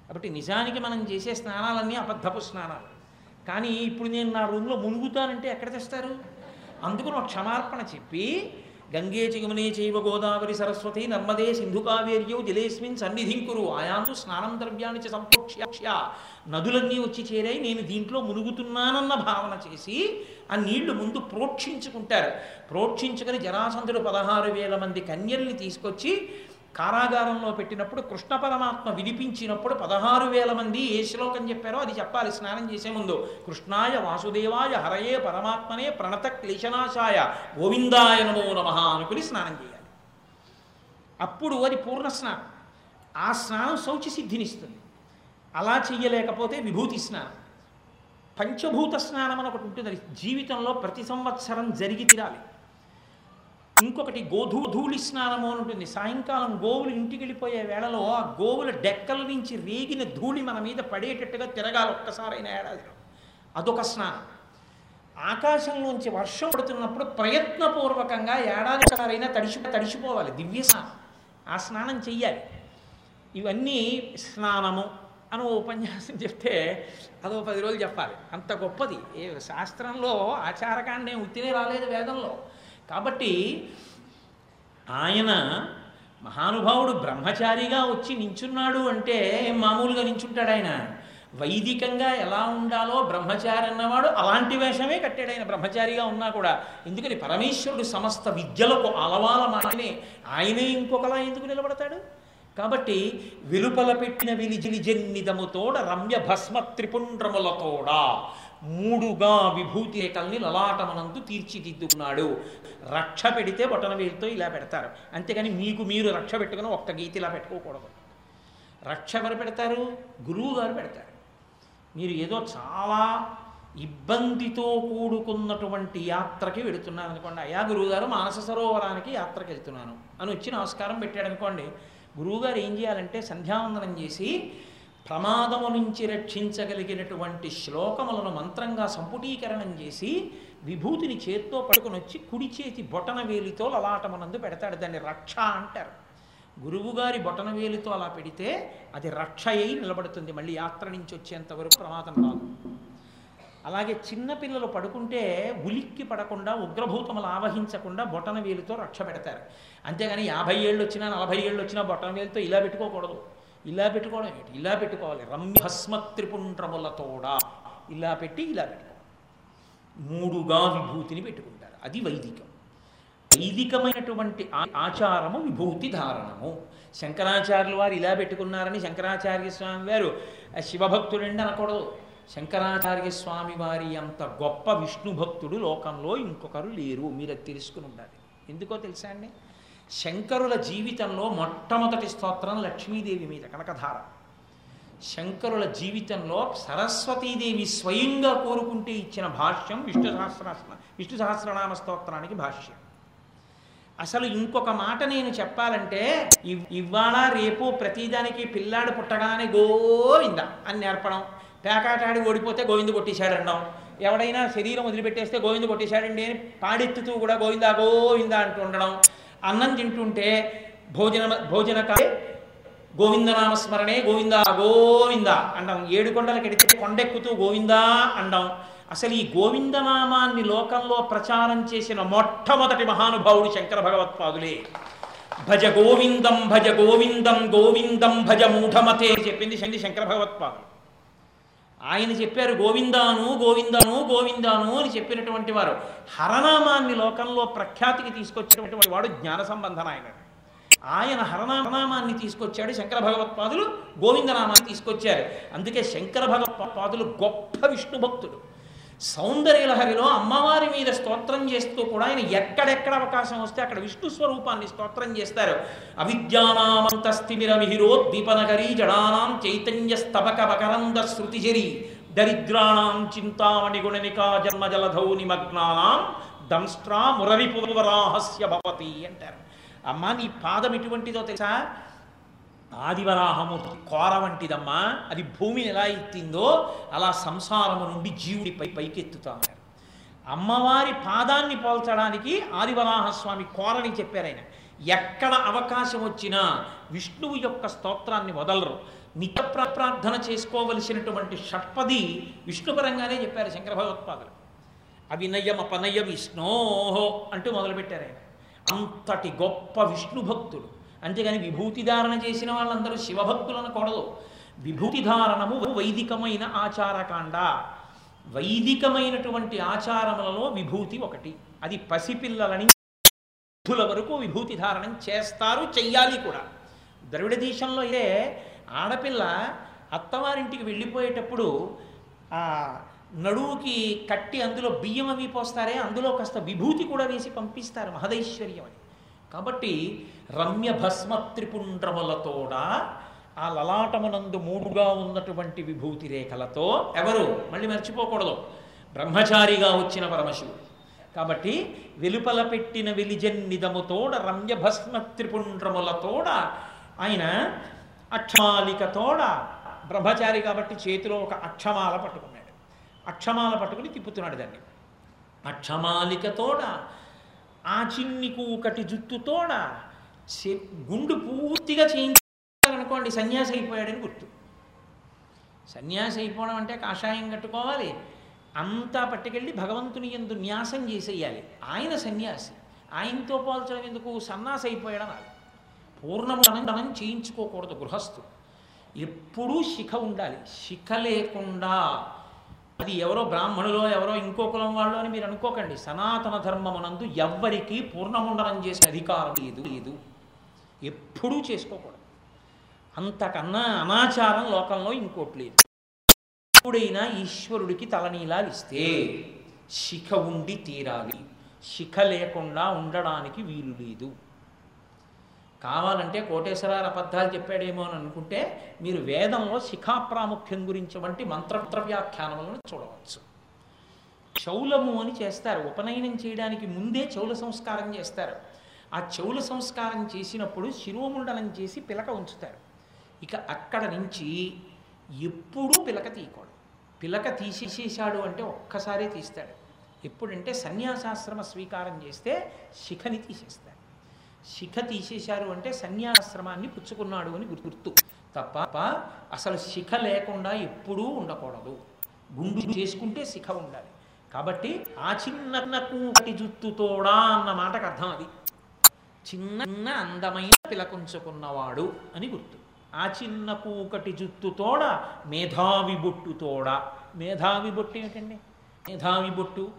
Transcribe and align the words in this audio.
కాబట్టి 0.07 0.29
నిజానికి 0.29 0.79
మనం 0.79 1.07
చేసే 1.11 1.35
స్నానాలన్నీ 1.35 1.95
అబద్ధపు 1.95 2.39
స్నానాలు. 2.39 2.93
కానీ 3.47 3.67
ఇప్పుడు 3.67 4.07
నేను 4.07 4.31
నా 4.31 4.49
రూమ్లో 4.49 4.75
మునుగుతానంటే 4.75 5.51
ఎక్కడ 5.51 5.71
తెస్తారు? 5.71 6.15
అందుకు 6.83 7.09
నాకు 7.09 7.25
క్షమార్పణ 7.25 7.81
చెప్పి 7.95 8.53
గంగే 8.95 9.23
చిగుమనే 9.25 9.65
చైవ 9.69 9.97
గోదావరి 9.97 10.53
సరస్వతి 10.53 11.07
నర్మదే 11.07 11.53
సింధు 11.53 11.79
కావేర్యౌ 11.79 12.41
జలేస్మిన్ 12.41 12.97
సన్నిధింకురు 12.97 13.63
ఆయాంతు 13.71 14.13
స్నానం 14.13 14.59
ద్రవ్యాన్ని 14.59 15.01
చ 15.01 15.07
సంప్రోక్ష్య 15.07 15.93
నదులన్నీ 16.47 16.99
వచ్చి 16.99 17.23
చేరాయి. 17.31 17.59
నేను 17.59 17.81
దీంట్లో 17.81 18.21
మునుగుతున్నానన్న 18.21 19.13
భావన 19.15 19.53
చేసి 19.65 19.97
ఆ 20.51 20.55
నీళ్ళు 20.55 20.93
ముందు 20.93 21.19
ప్రోక్షించుకుంటారు. 21.19 22.31
ప్రోక్షించుకుని 22.71 23.39
జరాసంధుడు 23.39 23.99
పదహారు 23.99 24.51
వేల 24.51 24.75
మంది 24.75 25.01
కన్యల్ని 25.01 25.53
తీసుకొచ్చి 25.53 26.29
కారాగారంలో 26.77 27.51
పెట్టినప్పుడు 27.51 28.01
కృష్ణ 28.01 28.35
పరమాత్మ 28.35 28.89
వినిపించినప్పుడు 28.89 29.73
పదహారు 29.73 30.25
వేల 30.25 30.51
మంది 30.51 30.79
ఏ 30.79 31.03
శ్లోకం 31.03 31.49
చెప్పారో 31.49 31.79
అది 31.79 31.91
చెప్పాలి 31.91 32.31
స్నానం 32.31 32.73
చేసే 32.73 32.89
ముందు. 32.89 33.35
కృష్ణాయ 33.47 33.97
వాసుదేవాయ 33.97 34.75
హరయే 34.75 35.17
పరమాత్మనే 35.17 35.89
ప్రణత 35.89 36.27
క్లేశనాశాయ 36.27 37.35
గోవిందాయ 37.59 38.23
నమో 38.23 38.53
నమ 38.53 38.67
అనుకుని 38.67 39.21
స్నానం 39.21 39.51
చేయాలి. 39.51 39.87
అప్పుడు 41.21 41.55
అది 41.55 41.75
పూర్ణ 41.75 42.07
స్నానం. 42.07 42.43
ఆ 43.17 43.31
స్నానం 43.31 43.77
శౌచి 43.77 44.09
సిద్ధినిస్తుంది 44.09 44.77
అలా 45.55 45.83
చెయ్యలేకపోతే 45.91 46.59
విభూతి 46.59 46.99
స్నానం. 46.99 47.31
పంచభూత 48.39 48.95
స్నానం 48.95 49.39
అని 49.39 49.47
ఒకటి 49.49 49.63
ఉంటుంది 49.63 50.01
జీవితంలో 50.11 50.73
ప్రతి 50.73 51.03
సంవత్సరం 51.03 51.71
జరిగి 51.71 52.03
తీరాలి. 52.03 52.37
ఇంకొకటి 53.81 54.23
గోధూ 54.23 54.65
ధూళి 54.71 54.99
స్నానము 54.99 55.51
అని 55.51 55.61
ఉంటుంది. 55.61 55.85
సాయంకాలం 55.85 56.59
గోవులు 56.63 56.89
ఇంటికి 56.89 57.23
వెళ్ళిపోయే 57.23 57.63
వేళలో 57.63 58.13
ఆ 58.13 58.35
గోవుల 58.41 58.69
డెక్కల 58.69 59.17
నుంచి 59.17 59.55
రేగిన 59.55 60.03
ధూళి 60.03 60.41
మన 60.41 60.59
మీద 60.59 60.75
పడేటట్టుగా 60.75 61.45
తిరగాలి 61.45 61.91
ఒక్కసారైన 61.91 62.47
ఏడాదిలో. 62.47 62.93
అదొక 63.55 63.81
స్నానం. 63.81 64.23
ఆకాశంలోంచి 65.17 66.09
వర్షం 66.09 66.49
పడుతున్నప్పుడు 66.49 67.03
ప్రయత్నపూర్వకంగా 67.03 68.37
ఏడాది 68.37 68.77
ఒకసారైనా 68.77 69.27
తడిచి 69.27 69.71
తడిచిపోవాలి. 69.71 70.31
దివ్య 70.31 70.61
స్నానం. 70.61 70.91
ఆ 71.53 71.57
స్నానం 71.57 71.99
చెయ్యాలి. 71.99 72.41
ఇవన్నీ 73.35 74.13
స్నానము 74.17 74.83
అని 75.33 75.43
ఉపన్యాసం 75.43 76.13
చెప్తే 76.13 76.87
అదో 77.25 77.41
పది 77.41 77.61
రోజులు 77.61 77.81
చెప్పాలి. 77.81 78.13
అంత 78.33 78.53
గొప్పది. 78.53 78.97
ఏ 79.15 79.39
శాస్త్రంలో 79.39 80.31
ఆచారకాండే 80.31 81.15
ఉత్తినే 81.15 81.51
రాలేదు 81.51 81.85
వేదంలో. 81.85 82.37
కాబట్టి 82.89 83.31
ఆయన 84.89 85.31
మహానుభావుడు 86.23 86.91
బ్రహ్మచారిగా 86.91 87.83
వచ్చి 87.83 88.17
నించున్నాడు 88.17 88.77
అంటే 88.77 89.47
మామూలుగా 89.57 90.03
నించుంటాడు 90.03 90.51
ఆయన. 90.51 90.87
వైదికంగా 91.41 92.13
ఎలా 92.15 92.43
ఉండాలో 92.43 93.03
బ్రహ్మచారి 93.03 93.71
అన్నవాడు 93.71 94.07
అలాంటి 94.07 94.57
వేషమే 94.57 94.99
కట్టాడు 94.99 95.31
ఆయన 95.31 95.43
బ్రహ్మచారిగా 95.43 96.03
ఉన్నా 96.03 96.29
కూడా. 96.29 96.63
ఎందుకని 96.87 97.15
పరమేశ్వరుడు 97.15 97.83
సమస్త 97.83 98.29
విద్యలకు 98.29 98.87
అలవాల 98.87 99.45
మాటనే 99.45 100.01
ఆయనే 100.31 100.61
ఇంకొకలా 100.61 101.17
ఎందుకు 101.17 101.45
నిలబడతాడు? 101.45 102.23
కాబట్టి 102.57 103.31
వెలుపల 103.43 103.93
పెట్టిన 103.93 104.33
విలిజిలిజన్నిదముతోడ 104.33 105.77
రమ్య 105.77 106.19
భస్మ 106.19 106.59
త్రిపుండ్రములతోడా 106.59 108.31
మూడుగా 108.63 109.51
విభూతి 109.51 110.01
రేఖల్ని 110.01 110.39
లలాటమనందు 110.39 111.25
తీర్చిదిద్దుకున్నాడు. 111.25 112.41
రక్ష 112.89 113.23
పెడితే 113.35 113.65
బొటన 113.65 113.95
వేలుతో 113.95 114.27
ఇలా 114.27 114.49
పెడతారు. 114.49 114.89
అంతేగాని 115.13 115.49
మీకు 115.49 115.83
మీరు 115.83 116.15
రక్ష 116.15 116.35
పెట్టుకుని 116.35 116.67
ఒక్క 116.67 116.91
గీత 116.91 117.17
ఇలా 117.17 117.29
పెట్టుకోకూడదు. 117.29 117.87
రక్ష 118.89 119.15
ఎవరు 119.15 119.35
పెడతారు? 119.35 119.97
గురువు 120.21 120.59
గారు 120.59 120.73
పెడతారు. 120.73 121.13
మీరు 121.97 122.11
ఏదో 122.11 122.45
చాలా 122.57 123.35
ఇబ్బందితో 123.79 124.63
కూడుకున్నటువంటి 124.63 126.09
యాత్రకి 126.09 126.61
వెళుతున్నాను 126.61 127.09
అనుకోండి 127.09 127.41
అయ్యా 127.41 127.67
గురువుగారు 127.67 128.05
మానస 128.05 128.39
సరోవరానికి 128.39 129.11
యాత్రకి 129.11 129.51
వెళ్తున్నాను. 129.51 129.97
అని 130.21 130.31
వచ్చి 130.31 130.51
నమస్కారం 130.51 130.99
పెట్టాడు 130.99 131.25
అనుకోండి 131.25 131.63
గురువుగారు 132.19 132.57
ఏం 132.57 132.79
చేయాలంటే 132.79 133.21
సంధ్యావందనం 133.21 133.99
చేసి 133.99 134.51
ప్రమాదము 135.09 135.67
నుంచి 135.67 136.05
రక్షించగలిగినటువంటి 136.05 137.49
శ్లోకములను 137.51 138.29
మంత్రంగా 138.29 138.87
సంపుటీకరణం 138.87 139.79
చేసి 139.81 140.31
విభూతిని 140.63 141.17
చేత్తో 141.17 141.61
పట్టుకుని 141.61 141.95
వచ్చి 141.95 142.17
కుడి 142.17 142.47
చేతి 142.47 142.81
బొటన 142.81 143.21
వేలితో 143.21 143.69
లలాటమనందు 143.69 144.37
పెడతాడు. 144.37 144.75
దాన్ని 144.75 144.99
రక్ష 144.99 145.35
అంటారు. 145.39 146.03
గురువుగారి 146.63 147.19
బొటన 147.19 147.51
వేలితో 147.51 147.91
అలా 147.91 148.07
పెడితే 148.07 148.75
అది 148.95 149.09
రక్ష 149.09 149.47
అయి 149.47 149.75
నిలబడుతుంది. 149.75 150.31
మళ్ళీ 150.31 150.53
యాత్ర 150.53 150.87
నుంచి 150.87 151.15
వచ్చేంత 151.15 151.53
వరకు 151.53 151.77
ప్రమాదం 151.79 152.13
రాదు. 152.25 152.55
అలాగే 153.65 153.93
చిన్నపిల్లలు 153.93 154.67
పడుకుంటే 154.67 155.21
ఉలిక్కి 155.65 156.03
పడకుండా 156.03 156.55
ఉగ్రభూతములు 156.55 157.25
ఆవహించకుండా 157.25 158.03
బొటన 158.03 158.39
వేలితో 158.39 158.75
రక్ష 158.75 159.01
పెడతారు. 159.01 159.39
అంతేగాని 159.85 160.23
యాభై 160.23 160.55
ఏళ్ళు 160.55 160.83
వచ్చినా 160.83 161.09
నలభై 161.09 161.37
ఏళ్ళు 161.37 161.63
వచ్చినా 161.63 161.81
బొటన 161.81 162.09
వేలితో 162.09 162.39
ఇలా 162.39 162.59
పెట్టుకోకూడదు. 162.59 163.32
ఇలా 163.65 163.87
పెట్టుకోవడం 163.87 164.27
ఏంటి? 164.27 164.59
ఇలా 164.59 164.75
పెట్టుకోవాలి. 164.75 165.23
రమ్య 165.31 165.63
భస్మ 165.63 165.97
త్రిపుండ్రములతోడ 165.97 167.39
ఇలా 167.91 168.13
పెట్టి 168.13 168.43
ఇలా 168.43 168.65
పెట్టుకోవాలి. 168.65 168.93
మూడుగా 169.97 170.81
విభూతిని 170.81 171.21
పెట్టుకుంటారు. 171.21 171.73
అది 171.83 172.01
వైదికం. 172.01 172.45
వైదికమైనటువంటి 173.39 174.49
ఆ- 174.55 174.65
ఆచారము 174.75 175.39
విభూతి 175.39 175.91
ధారణము. 175.91 176.61
శంకరాచార్యులు 176.95 177.75
వారు 177.77 177.93
ఇలా 177.93 178.13
పెట్టుకున్నారని 178.13 178.81
శంకరాచార్య 178.81 179.49
స్వామి 179.49 179.91
వారు 179.91 180.21
"ఆ, 180.57 180.59
శివభక్తుడండి 180.59 181.43
అనకూడదు. 181.43 181.97
శంకరాచార్య 182.35 183.09
స్వామి 183.09 183.55
వారి 183.55 183.95
అంత 183.95 184.23
గొప్ప 184.23 184.71
విష్ణు 184.71 185.13
భక్తుడు 185.13 185.55
లోకంలో 185.55 186.17
ఇంకొకరు 186.17 186.67
లేరు. 186.67 187.01
మీరు 187.01 187.31
అది 187.31 187.43
తెలుసుకుని 187.43 187.85
ఉండాలి. 187.85 188.09
ఎందుకో 188.49 188.77
తెలుసా 188.77 189.09
అండి? 189.09 189.29
శంకరుల 189.91 190.55
జీవితంలో 190.55 191.29
మొట్టమొదటి 191.29 192.09
స్తోత్రం 192.09 192.63
లక్ష్మీదేవి 192.63 193.25
మీద 193.25 193.41
కనకధార. 193.41 193.95
శంకరుల 195.03 195.65
జీవితంలో 195.65 196.55
సరస్వతీదేవి 196.67 197.65
స్వయంగా 197.65 198.33
కోరుకుంటే 198.33 198.91
ఇచ్చిన 198.91 199.27
భాష్యం 199.27 199.83
విష్ణు 199.85 200.03
సహస్ర 200.03 200.55
విష్ణు 200.99 201.17
సహస్రనామ 201.17 201.73
స్తోత్రానికి 201.73 202.35
భాష్యం. 202.35 202.77
అసలు 203.99 204.25
ఇంకొక 204.25 204.69
మాట 204.69 205.03
నేను 205.03 205.27
చెప్పాలంటే 205.27 206.29
ఇవ్- 206.45 206.73
ఇవాళ 206.73 207.33
రేపు 207.33 207.71
ప్రతిదానికి 207.71 208.45
పిల్లాడు 208.45 208.91
పుట్టగానే 208.91 209.45
గోవింద 209.45 210.39
అని 210.39 210.79
నేర్పడం 210.79 211.23
పేకాటాడి 211.65 212.21
ఓడిపోతే 212.21 212.63
గోవింద 212.63 212.89
కొట్టేశాడు 212.89 213.33
అనడం 213.33 213.65
ఎవడైనా 214.01 214.47
శరీరం 214.47 214.85
వదిలిపెట్టేస్తే 214.85 215.39
గోవింద 215.39 215.65
కొట్టేశాడండి 215.65 216.25
అని 216.25 216.33
పాడెత్తుతూ 216.33 217.13
కూడా 217.13 217.35
గోవిందా 217.35 217.71
గోవింద 217.71 218.33
అంటూ 218.33 218.61
ఉండడం. 218.61 219.01
అన్నం 219.43 219.75
తింటుంటే 219.75 220.27
భోజన 220.91 221.37
భోజన 221.51 221.79
గోవిందనామస్మరణే 222.99 224.03
గోవింద 224.05 224.33
గోవింద 224.33 225.27
అంటాం. 225.27 225.87
ఏడు 225.91 226.09
కొండలకు 226.09 226.45
ఎడితే 226.45 226.77
కొండెక్కుతూ 226.77 227.35
గోవిందా 227.35 227.79
అంటాం. 228.19 228.59
అసలు 228.91 229.13
ఈ 229.13 229.29
గోవిందనామాన్ని 229.37 230.43
లోకంలో 230.43 230.97
ప్రచారం 231.11 231.69
చేసిన 231.73 232.01
మొట్టమొదటి 232.01 232.85
మహానుభావుడు 232.85 233.49
శంకర 233.49 233.79
భగవత్పాదులే. 233.79 234.61
భజ 235.49 235.65
గోవిందం 235.65 236.37
భజ 236.49 236.67
గోవిందం 236.69 237.39
గోవిందం 237.55 238.25
భజ 238.25 238.43
మూఢమతే 238.43 239.07
చెప్పింది 239.27 239.57
శండి 239.57 239.79
శంకర 239.79 240.03
భగవత్పాదులు 240.03 240.72
ఆయన 241.83 242.11
చెప్పారు 242.11 242.53
గోవిందాను 242.53 243.39
గోవిందాను 243.43 244.07
గోవిందాను 244.11 244.79
అని 244.79 244.89
చెప్పినటువంటి 244.89 245.51
వారు. 245.51 245.73
హరనామాన్ని 246.19 246.95
లోకంలో 246.95 247.45
ప్రఖ్యాతికి 247.45 248.09
తీసుకొచ్చినటువంటి 248.09 248.89
వాడు 248.89 249.07
జ్ఞాన 249.07 249.43
సంబంధన 249.43 249.87
ఆయన 249.87 250.09
ఆయన 250.83 251.19
హరనామాన్ని 251.19 252.19
తీసుకొచ్చాడు 252.19 252.73
శంకర 252.73 252.99
భగవత్పాదులు 252.99 253.63
గోవిందనామాన్ని 254.05 254.67
తీసుకొచ్చారు. 254.69 255.53
అందుకే 255.53 255.83
శంకర 255.83 256.25
భగవత్పాదులు 256.25 257.03
గొప్ప 257.23 257.65
విష్ణు 257.65 257.99
భక్తుడు 258.07 258.52
సౌందర్యలహరిలో 259.11 260.03
అమ్మవారి 260.17 260.67
మీద 260.75 260.89
స్తోత్రం 260.99 261.41
చేస్తూ 261.51 261.81
కూడా 261.91 262.05
ఆయన 262.05 262.21
ఎక్కడెక్కడ 262.39 262.93
అవకాశం 263.01 263.37
వస్తే 263.43 263.59
అక్కడ 263.61 263.79
విష్ణు 263.85 264.09
స్వరూపాన్ని 264.09 264.67
స్తోత్రం 264.71 265.09
చేస్తారు. 265.17 265.55
అవిద్యానామంతస్థిమిర 266.03 267.51
మిహిరోద్దీపనగరీ 267.63 268.69
జడానాం 268.81 269.31
చైతన్య 269.45 269.95
స్తబక 270.03 270.39
మకరంద 270.51 270.97
శృతిజరి 271.13 271.67
దరిద్రాణం 272.17 272.97
చింతామణి 273.15 273.79
గుణనికా 273.85 274.27
జన్మజలధౌ 274.45 275.07
నిమగ్నానాం 275.21 275.99
దంస్ట్రా 276.51 277.01
మురరిపువరాహస్య 277.19 278.43
భవతి 278.53 278.91
అంటారు. 279.09 279.39
అమ్మా 279.91 280.09
నీ 280.19 280.25
పాదం 280.43 280.73
ఎటువంటిదో 280.77 281.21
తెలుసా? 281.29 281.51
ఆదివరాహమూర్తి 282.73 283.89
కోర 283.89 284.17
వంటిదమ్మా. 284.17 284.99
అది 285.09 285.23
భూమిని 285.23 285.67
ఎలా 285.67 285.85
ఎత్తిందో 285.85 286.75
అలా 286.93 287.11
సంసారము 287.11 287.93
నుండి 287.93 288.09
జీవుడిపై 288.09 288.67
పైకెత్తుతామన్నారు 288.67 289.63
అమ్మవారి 290.31 290.93
పాదాన్ని 290.93 291.55
పోల్చడానికి 291.55 292.41
ఆదివరాహస్వామి 292.41 293.43
కోరని 293.43 293.93
చెప్పారు 293.93 294.25
ఆయన. 294.25 294.37
ఎక్కడ 294.91 295.33
అవకాశం 295.33 296.03
వచ్చినా 296.03 296.65
విష్ణువు 296.91 297.35
యొక్క 297.35 297.67
స్తోత్రాన్ని 297.67 298.31
వదలరు. 298.31 298.79
నిత్య 299.17 299.65
ప్రార్థన 299.65 300.19
చేసుకోవలసినటువంటి 300.31 301.37
షట్పది 301.37 302.33
విష్ణుపరంగానే 302.45 303.21
చెప్పారు 303.21 303.49
శంకర 303.49 303.73
భగవత్పాదులు. 303.73 304.43
అవినయం 305.11 305.59
అపనయ 305.59 305.99
విష్ణోహో 305.99 307.29
అంటూ 307.33 307.51
మొదలుపెట్టారు 307.51 308.01
ఆయన. 308.01 308.17
అంతటి 308.75 309.33
గొప్ప 309.41 309.83
విష్ణు 309.83 310.21
భక్తుడు 310.21 310.72
అంతేగాని 311.03 311.39
విభూతి 311.45 311.81
ధారణ 311.89 312.13
చేసిన 312.25 312.49
వాళ్ళందరూ 312.57 312.95
శివభక్తులు 313.05 313.57
అనకూడదు 313.61 314.03
విభూతి 314.65 314.99
ధారణము 315.03 315.55
వైదికమైన 315.79 316.43
ఆచారకాండ. 316.65 317.37
వైదికమైనటువంటి 318.35 319.57
ఆచారములలో 319.73 320.43
విభూతి 320.57 320.97
ఒకటి. 321.07 321.31
అది 321.63 321.77
పసిపిల్లలని 321.91 322.65
వృద్ధుల 322.65 323.83
వరకు 323.91 324.13
విభూతి 324.23 324.55
ధారణం 324.63 324.93
చేస్తారు 325.05 325.63
చెయ్యాలి 325.77 326.17
కూడా. 326.27 326.43
ద్రవిడ 327.11 327.35
దేశంలో 327.47 327.81
అయితే 327.81 328.05
ఆడపిల్ల 328.81 329.23
అత్తవారింటికి 329.97 330.63
వెళ్ళిపోయేటప్పుడు 330.69 331.47
నడువుకి 333.25 333.75
కట్టి 334.11 334.39
అందులో 334.41 334.69
బియ్యం 334.83 335.09
అవి 335.13 335.27
పోస్తారే 335.35 335.75
అందులో 335.87 336.11
కాస్త 336.17 336.37
విభూతి 336.49 336.83
కూడా 336.83 337.05
వేసి 337.11 337.29
పంపిస్తారు 337.39 337.91
మహదైశ్వర్యం 337.97 338.65
అని. 338.67 338.77
కాబట్టి 339.33 340.07
రమ్య 340.31 340.71
భస్మ 340.71 341.15
త్రిపుండ్రములతోడా 341.15 342.93
ఆ 343.37 343.53
లలాటమునందు 343.53 344.37
మూడుగా 344.37 344.89
ఉన్నటువంటి 344.89 345.61
విభూతి 345.61 346.07
రేఖలతో 346.07 346.93
ఎవరు? 346.97 347.45
మళ్ళీ 347.51 347.67
మర్చిపోకూడదు. 347.67 348.47
బ్రహ్మచారిగా 348.93 349.77
వచ్చిన 349.77 350.07
పరమశివుడు. 350.07 350.55
కాబట్టి 351.15 351.75
వెలుపల 351.97 352.43
పెట్టిన 352.43 352.91
వెలిజన్నిదముతోడ 352.91 354.15
రమ్య 354.15 354.55
భస్మ 354.55 354.97
త్రిపుండ్రములతోడ 354.97 356.27
ఆయన 356.99 357.53
అక్షమాలికతోడ 358.13 359.17
బ్రహ్మచారి 359.87 360.41
కాబట్టి 360.41 360.75
చేతిలో 360.75 361.15
ఒక 361.15 361.33
అక్షమాల 361.33 361.97
పట్టుకున్నాడు. 361.97 362.53
అక్షమాల 363.07 363.57
పట్టుకుని 363.57 363.87
తిప్పుతున్నాడు 363.87 364.35
దాన్ని. 364.35 364.57
అక్షమాలికతోడ 365.45 366.61
ఆ 367.67 367.89
చిన్ని 367.99 368.29
కూకటి 368.29 368.83
జుత్తుతోడ 368.83 369.53
గుండు 370.65 371.13
పూర్తిగా 371.13 371.85
చేయించారనుకోండి 371.85 373.11
సన్యాసి 373.11 373.59
అయిపోయాడని 373.59 373.99
గుర్తు. 373.99 374.27
సన్యాసి 375.69 376.19
అయిపోవడం 376.19 376.55
అంటే 376.55 376.77
కాషాయం 376.77 377.31
కట్టుకోవాలి. 377.31 377.95
అంతా 378.57 379.05
పట్టుకెళ్ళి 379.05 379.51
భగవంతుని 379.51 380.13
ఎందు 380.13 380.33
న్యాసం 380.33 380.89
చేసేయాలి. 380.89 381.43
ఆయన 381.63 381.95
సన్యాసి. 381.95 382.51
ఆయనతో 382.93 383.37
పోల్చడం 383.37 383.83
ఎందుకు? 383.83 384.19
సన్నాసి 384.19 384.67
అయిపోయాడు 384.67 385.03
అనాలి 385.03 385.27
పూర్ణమునం 386.03 386.95
చేయించుకోకూడదు 387.03 387.73
గృహస్థు. 387.73 388.23
ఎప్పుడూ 388.99 389.63
శిఖ 389.63 389.95
ఉండాలి. 389.95 390.37
శిఖ 390.67 390.93
లేకుండా 390.97 391.79
అది 392.83 392.93
ఎవరో 393.05 393.23
బ్రాహ్మణులో 393.23 393.81
ఎవరో 393.89 394.13
ఇంకో 394.15 394.45
కులం 394.51 394.71
వాళ్ళు 394.75 394.95
అని 394.97 395.09
మీరు 395.09 395.25
అనుకోకండి. 395.25 395.77
సనాతన 395.77 396.37
ధర్మమునందు 396.37 397.03
ఎవ్వరికీ 397.25 397.81
పూర్ణముండనం 397.81 398.57
చేసే 398.65 398.89
అధికారం 398.89 399.35
లేదు 399.43 399.61
లేదు. 399.69 399.93
ఎప్పుడూ 400.83 401.35
చేసుకోకూడదు. 401.51 401.99
అంతకన్నా 402.97 403.61
అనాచారం 403.83 404.51
లోకంలో 404.51 404.93
ఇంకోటి 404.93 405.37
లేదు. 405.39 405.55
ఎప్పుడైనా 406.53 407.03
ఈశ్వరుడికి 407.21 407.85
తలనీలాలు 407.85 408.47
ఇస్తే 408.47 408.83
శిఖ 409.71 410.13
ఉండి 410.13 410.55
తీరాలి. 410.55 411.17
శిఖ 411.63 411.99
లేకుండా 411.99 412.69
ఉండడానికి 412.69 413.41
వీలు 413.41 413.75
లేదు. 413.83 414.09
కావాలంటే 415.63 416.21
కోటేశ్వరారు 416.21 416.85
అబద్ధాలు 416.85 417.33
చెప్పాడేమో 417.33 417.83
అని 417.83 417.93
అనుకుంటే 417.93 418.39
మీరు 418.81 419.01
వేదంలో 419.01 419.59
శిఖా 419.59 420.07
ప్రాముఖ్యం 420.11 420.67
గురించి 420.67 420.97
వంటి 420.97 421.23
మంత్రమంత్ర 421.23 421.79
వ్యాఖ్యానములను 421.79 422.59
చూడవచ్చు. 422.73 423.33
చౌలము 424.43 425.01
అని 425.01 425.11
చేస్తారు. 425.21 425.61
ఉపనయనం 425.61 426.17
చేయడానికి 426.25 426.67
ముందే 426.67 427.11
చౌల 427.17 427.33
సంస్కారం 427.33 427.95
చేస్తారు. 427.95 428.35
ఆ 428.93 429.09
చౌల 429.19 429.39
సంస్కారం 429.39 430.09
చేసినప్పుడు 430.15 430.71
శిరోముండనం 430.71 431.53
చేసి 431.59 431.81
పిలక 431.81 432.09
ఉంచుతారు. 432.09 432.57
ఇక 433.23 433.35
అక్కడ 433.35 433.83
నుంచి 433.83 434.53
ఎప్పుడూ 435.21 435.83
పిలక 435.83 436.15
తీయకూడదు. 436.15 436.51
పిలక 437.03 437.39
తీసేసాడు 437.39 438.17
అంటే 438.17 438.43
ఒక్కసారే 438.43 439.07
తీస్తాడు. 439.07 439.63
ఎప్పుడంటే 440.05 440.53
సన్యాసాశ్రమ 440.53 441.41
స్వీకారం 441.41 442.01
చేస్తే 442.07 442.51
శిఖని 442.87 443.17
తీసేస్తాడు 443.17 443.72
శిఖ 444.49 444.79
తీసేశారు 444.79 445.49
అంటే 445.49 445.73
సన్యాశ్రమాన్ని 445.73 446.67
పుచ్చుకున్నాడు 446.67 447.29
అని 447.29 447.45
గుర్తు 447.45 447.93
తప్ప 448.35 448.77
అసలు 449.33 449.57
శిఖ 449.57 449.95
లేకుండా 449.95 450.51
ఎప్పుడూ 450.51 451.03
ఉండకూడదు. 451.03 451.77
గుండు 452.33 452.79
చేసుకుంటే 452.79 453.25
శిఖ 453.25 453.51
ఉండాలి. 453.51 453.85
కాబట్టి 454.33 454.85
ఆ 454.99 455.17
చిన్న 455.27 455.79
కూకటి 455.79 456.33
జుత్తుతోడా 456.37 457.11
అన్న 457.11 457.53
మాటకు 457.53 457.85
అర్థం 457.85 458.11
అది. 458.11 458.23
చిన్న 459.29 459.61
చిన్న 459.61 459.89
అందమైన 459.89 460.67
పిలకుంచుకున్నవాడు 460.71 461.93
అని 462.15 462.29
గుర్తు. 462.29 462.57
ఆ 462.95 463.13
చిన్న 463.23 463.53
కూకటి 463.53 464.11
జుత్తుతోడ 464.11 464.83
మేధావి 465.25 465.97
బొట్టుతోడ 465.97 466.69
మేధావి 467.15 467.71
బొట్టు 467.71 467.97
ఏమిటండి? 467.97 468.35
మేధావి 468.89 469.29
బొట్టు 469.29 469.71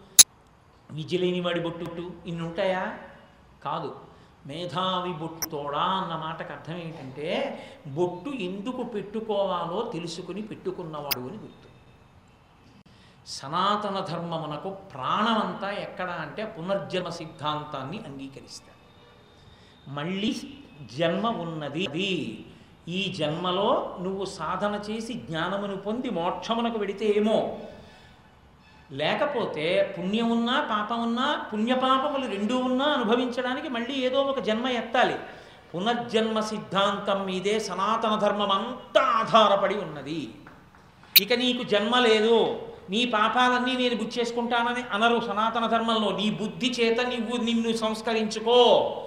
విజిలేని 0.91 1.41
వాడి 1.41 1.61
బొట్టు 1.61 2.12
ఇన్ని 2.27 2.43
ఉంటాయా? 2.43 2.99
కాదు. 3.65 4.01
మేధావి 4.47 5.12
బొట్టుతోడా 5.12 5.80
అన్న 5.80 6.16
మాటకు 6.16 6.53
అర్థం 6.53 6.76
ఏంటంటే 6.76 7.28
బొట్టు 7.86 8.30
ఎందుకు 8.30 8.82
పెట్టుకోవాలో 8.82 9.90
తెలుసుకుని 9.92 10.42
పెట్టుకున్నవాడు 10.42 11.20
అని 11.20 11.38
గుర్తు. 11.38 11.68
సనాతన 13.26 14.01
ధర్మమునకు 14.01 14.70
ప్రాణమంతా 14.70 15.70
ఎక్కడ 15.70 16.11
అంటే 16.11 16.45
పునర్జన్మ 16.45 17.09
సిద్ధాంతాన్ని 17.09 17.99
అంగీకరిస్తారు. 17.99 18.74
మళ్ళీ 19.90 20.32
జన్మ 20.99 21.26
ఉన్నది 21.26 21.86
అది. 21.86 22.45
ఈ 22.88 23.14
జన్మలో 23.18 23.99
నువ్వు 24.01 24.24
సాధన 24.24 24.80
చేసి 24.90 25.12
జ్ఞానమును 25.12 25.76
పొంది 25.76 26.11
మోక్షమునకు 26.11 26.78
వెడితే 26.78 27.07
ఏమో 27.16 27.59
లేకపోతే 28.93 29.95
పుణ్యం 29.99 30.30
ఉన్నా 30.30 30.61
పాపం 30.70 31.03
ఉన్నా 31.03 31.45
పుణ్యపాపములు 31.53 32.30
రెండూ 32.30 32.59
ఉన్నా 32.59 32.85
అనుభవించడానికి 32.85 33.68
మళ్ళీ 33.68 33.95
ఏదో 33.95 34.20
ఒక 34.20 34.39
జన్మ 34.39 34.68
ఎత్తాలి. 34.68 35.14
పునర్జన్మ 35.74 36.41
సిద్ధాంతం 36.41 37.26
మీదే 37.26 37.61
సనాతన 37.61 38.14
ధర్మం 38.16 38.51
అంతా 38.51 39.03
ఆధారపడి 39.03 39.74
ఉన్నది. 39.74 40.35
ఇక 41.20 41.32
నీకు 41.32 41.62
జన్మ 41.62 41.99
లేదు. 41.99 42.61
నీ 42.91 43.05
పాపాలన్నీ 43.05 43.76
నేను 43.76 43.95
గుచ్చేసుకుంటానని 43.95 44.85
అనరు 44.93 45.20
సనాతన 45.26 45.66
ధర్మంలో. 45.66 46.16
నీ 46.16 46.30
బుద్ధి 46.30 46.70
చేత 46.80 47.01
నీవు 47.01 47.43
నిన్ను 47.43 47.76
సంస్కరించుకో. 47.76 49.01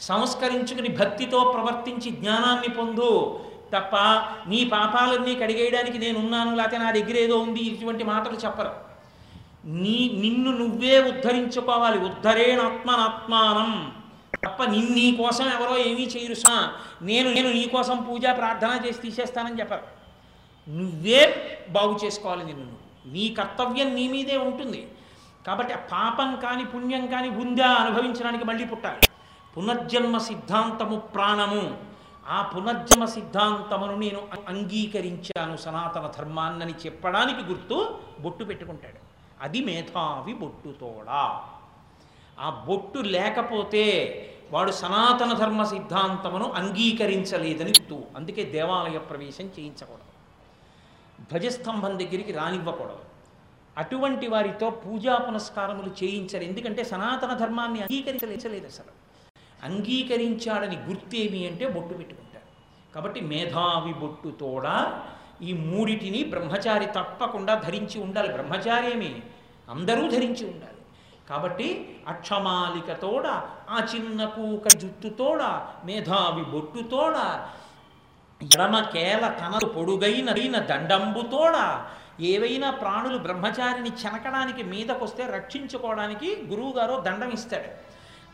సంస్కరించుకుని 0.00 0.88
భక్తితో 0.88 1.52
ప్రవర్తించి 1.54 2.10
జ్ఞానాన్ని 2.10 2.68
పొందు. 2.68 3.40
తప్ప 3.76 3.96
నీ 4.48 4.64
పాపాలన్నీ 4.64 5.34
కడిగేయడానికి 5.34 5.98
నేను 5.98 6.18
ఉన్నాను 6.18 6.56
లేకపోతే 6.56 6.78
నా 6.78 6.90
దగ్గర 6.90 7.16
ఏదో 7.16 7.38
ఉంది 7.38 7.60
ఇటువంటి 7.60 8.04
మాటలు 8.04 8.36
చెప్పరు. 8.36 8.93
నీ 9.64 10.16
నిన్ను 10.20 10.58
నువ్వే 10.58 11.00
ఉద్ధరించుకోవాలి. 11.00 11.98
ఉద్ధరేణాత్మనాత్మానం 11.98 13.92
తప్ప 14.44 14.64
నిన్ను 14.64 14.94
నీ 14.94 15.12
కోసం 15.12 15.48
ఎవరో 15.48 15.76
ఏమీ 15.78 16.02
చేయరు 16.02 16.34
సా. 16.34 16.72
నేను 17.02 17.32
నేను 17.32 17.52
నీ 17.52 17.64
కోసం 17.64 18.06
పూజ 18.10 18.22
ప్రార్థన 18.36 18.80
చేసి 18.86 19.00
తీసేస్తానని 19.00 19.60
చెప్పరు. 19.60 19.82
నువ్వే 20.68 21.58
బాగు 21.70 21.98
చేసుకోవాలి 22.04 22.44
నిన్ను. 22.44 22.72
నీ 23.06 23.28
కర్తవ్యం 23.28 23.94
నీ 23.94 24.08
మీదే 24.08 24.36
ఉంటుంది. 24.36 24.88
కాబట్టి 25.46 25.72
ఆ 25.72 25.76
పాపం 25.76 26.36
కాని 26.36 26.64
పుణ్యం 26.64 27.06
కానీ 27.06 27.28
ఉందా 27.28 27.66
అనుభవించడానికి 27.66 28.44
మళ్ళీ 28.44 28.64
పుట్టాలి. 28.64 29.00
పునర్జన్మ 29.56 30.18
సిద్ధాంతము 30.18 30.96
ప్రాణము. 30.96 31.78
ఆ 32.28 32.42
పునర్జన్మ 32.42 33.04
సిద్ధాంతమును 33.04 33.96
నేను 33.96 34.22
అంగీకరించాను 34.48 35.56
సనాతన 35.56 36.12
ధర్మాన్నని 36.18 36.74
చెప్పడానికి 36.86 37.44
గుర్తు 37.44 37.98
బొట్టు 38.20 38.44
పెట్టుకుంటాడు. 38.44 39.13
అది 39.42 39.64
మేధావి 39.64 40.34
బొట్టుతోడా 40.34 41.44
ఆ 42.38 42.64
బొట్టు 42.66 42.98
లేకపోతే 42.98 43.84
వాడు 44.52 44.70
సనాతన 44.70 45.32
ధర్మ 45.32 45.64
సిద్ధాంతమును 45.64 46.52
అంగీకరించలేదని 46.52 47.70
గుర్తు 47.70 48.02
అందుకే 48.16 48.44
దేవాలయ 48.44 48.98
ప్రవేశం 48.98 49.44
చేయించకూడదు. 49.46 50.14
ధ్వజస్తంభం 51.22 51.98
దగ్గరికి 51.98 52.32
రానివ్వకూడదు. 52.32 52.98
అటువంటి 53.78 54.26
వారితో 54.26 54.70
పూజా 54.70 55.16
పునస్కారములు 55.16 56.04
చేయించరు. 56.04 56.42
ఎందుకంటే 56.42 56.84
సనాతన 56.84 57.34
ధర్మాన్ని 57.34 57.80
అంగీకరించలేదు 57.80 58.66
అసలు. 58.66 59.04
అంగీకరించాడని 59.64 60.76
గుర్తేమి 60.76 61.46
అంటే 61.46 61.68
బొట్టు 61.68 61.94
పెట్టుకుంటారు. 61.94 62.94
కాబట్టి 62.94 63.20
మేధావి 63.20 63.92
బొట్టుతోడ 63.92 64.66
ఈ 65.44 65.52
మూడిటిని 65.52 66.24
బ్రహ్మచారి 66.24 66.86
తప్పకుండా 66.86 67.54
ధరించి 67.54 67.98
ఉండాలి. 68.00 68.30
బ్రహ్మచార్యమే 68.32 69.12
అందరూ 69.68 70.02
ధరించి 70.08 70.44
ఉండాలి. 70.46 70.80
కాబట్టి 71.28 71.68
అక్షమాలికతోడ 72.08 73.26
ఆ 73.70 73.78
చిన్న 73.94 74.24
కూక 74.24 74.68
జుట్టుతోడ 74.78 75.42
మేధావి 75.84 76.44
బొట్టుతోడ 76.44 77.16
ఎడమ 78.40 78.76
కేల 78.94 79.24
తనకు 79.40 79.68
పొడుగైన 79.68 80.30
దండంబుతోడ 80.70 81.56
ఏవైనా 82.20 82.70
ప్రాణులు 82.70 83.18
బ్రహ్మచారిని 83.18 83.92
చెనకడానికి 84.02 84.62
మీదకొస్తే 84.62 85.22
రక్షించుకోవడానికి 85.26 86.28
గురువుగారు 86.46 86.96
దండం 87.00 87.30
ఇస్తాడు 87.30 87.70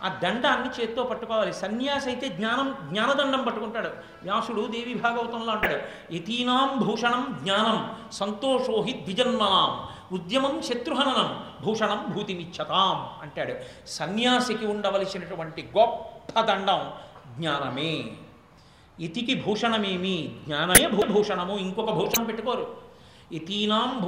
ఆ 0.04 0.08
దండాన్ని 0.08 0.68
చేత్తో 0.80 1.02
పట్టుకోవాలి. 1.02 1.52
సన్యాసి 1.52 2.06
అయితే 2.06 2.28
జ్ఞానం 2.28 2.76
జ్ఞానదండం 2.92 3.44
పట్టుకుంటాడు. 3.44 3.88
వ్యాసుడు 4.22 4.60
దేవి 4.60 4.94
భాగవతంలో 4.94 5.52
అంటాడు 5.52 5.78
యతీనాం 6.14 6.78
భూషణం 6.78 7.38
జ్ఞానం 7.42 7.96
సంతోషోహి 8.12 8.92
ద్విజన్మనాం 8.92 10.00
ఉద్యమం 10.14 10.62
శత్రుహననం 10.62 11.44
భూషణం 11.62 12.06
భూతిమిచ్చతాం 12.08 12.96
అంటాడు. 13.22 13.54
సన్యాసికి 13.86 14.66
ఉండవలసినటువంటి 14.66 15.70
గొప్ప 15.78 16.40
దండం 16.40 16.92
జ్ఞానమే. 17.38 18.04
ఇతికి 19.00 19.34
భూషణమేమి? 19.34 20.34
జ్ఞానమే 20.44 20.88
భూభూషణము 20.88 21.58
ఇంకొక 21.58 21.90
భూషణం 21.90 22.24
పెట్టుకోరు. 22.24 22.76
ఇతీనాం 23.32 23.98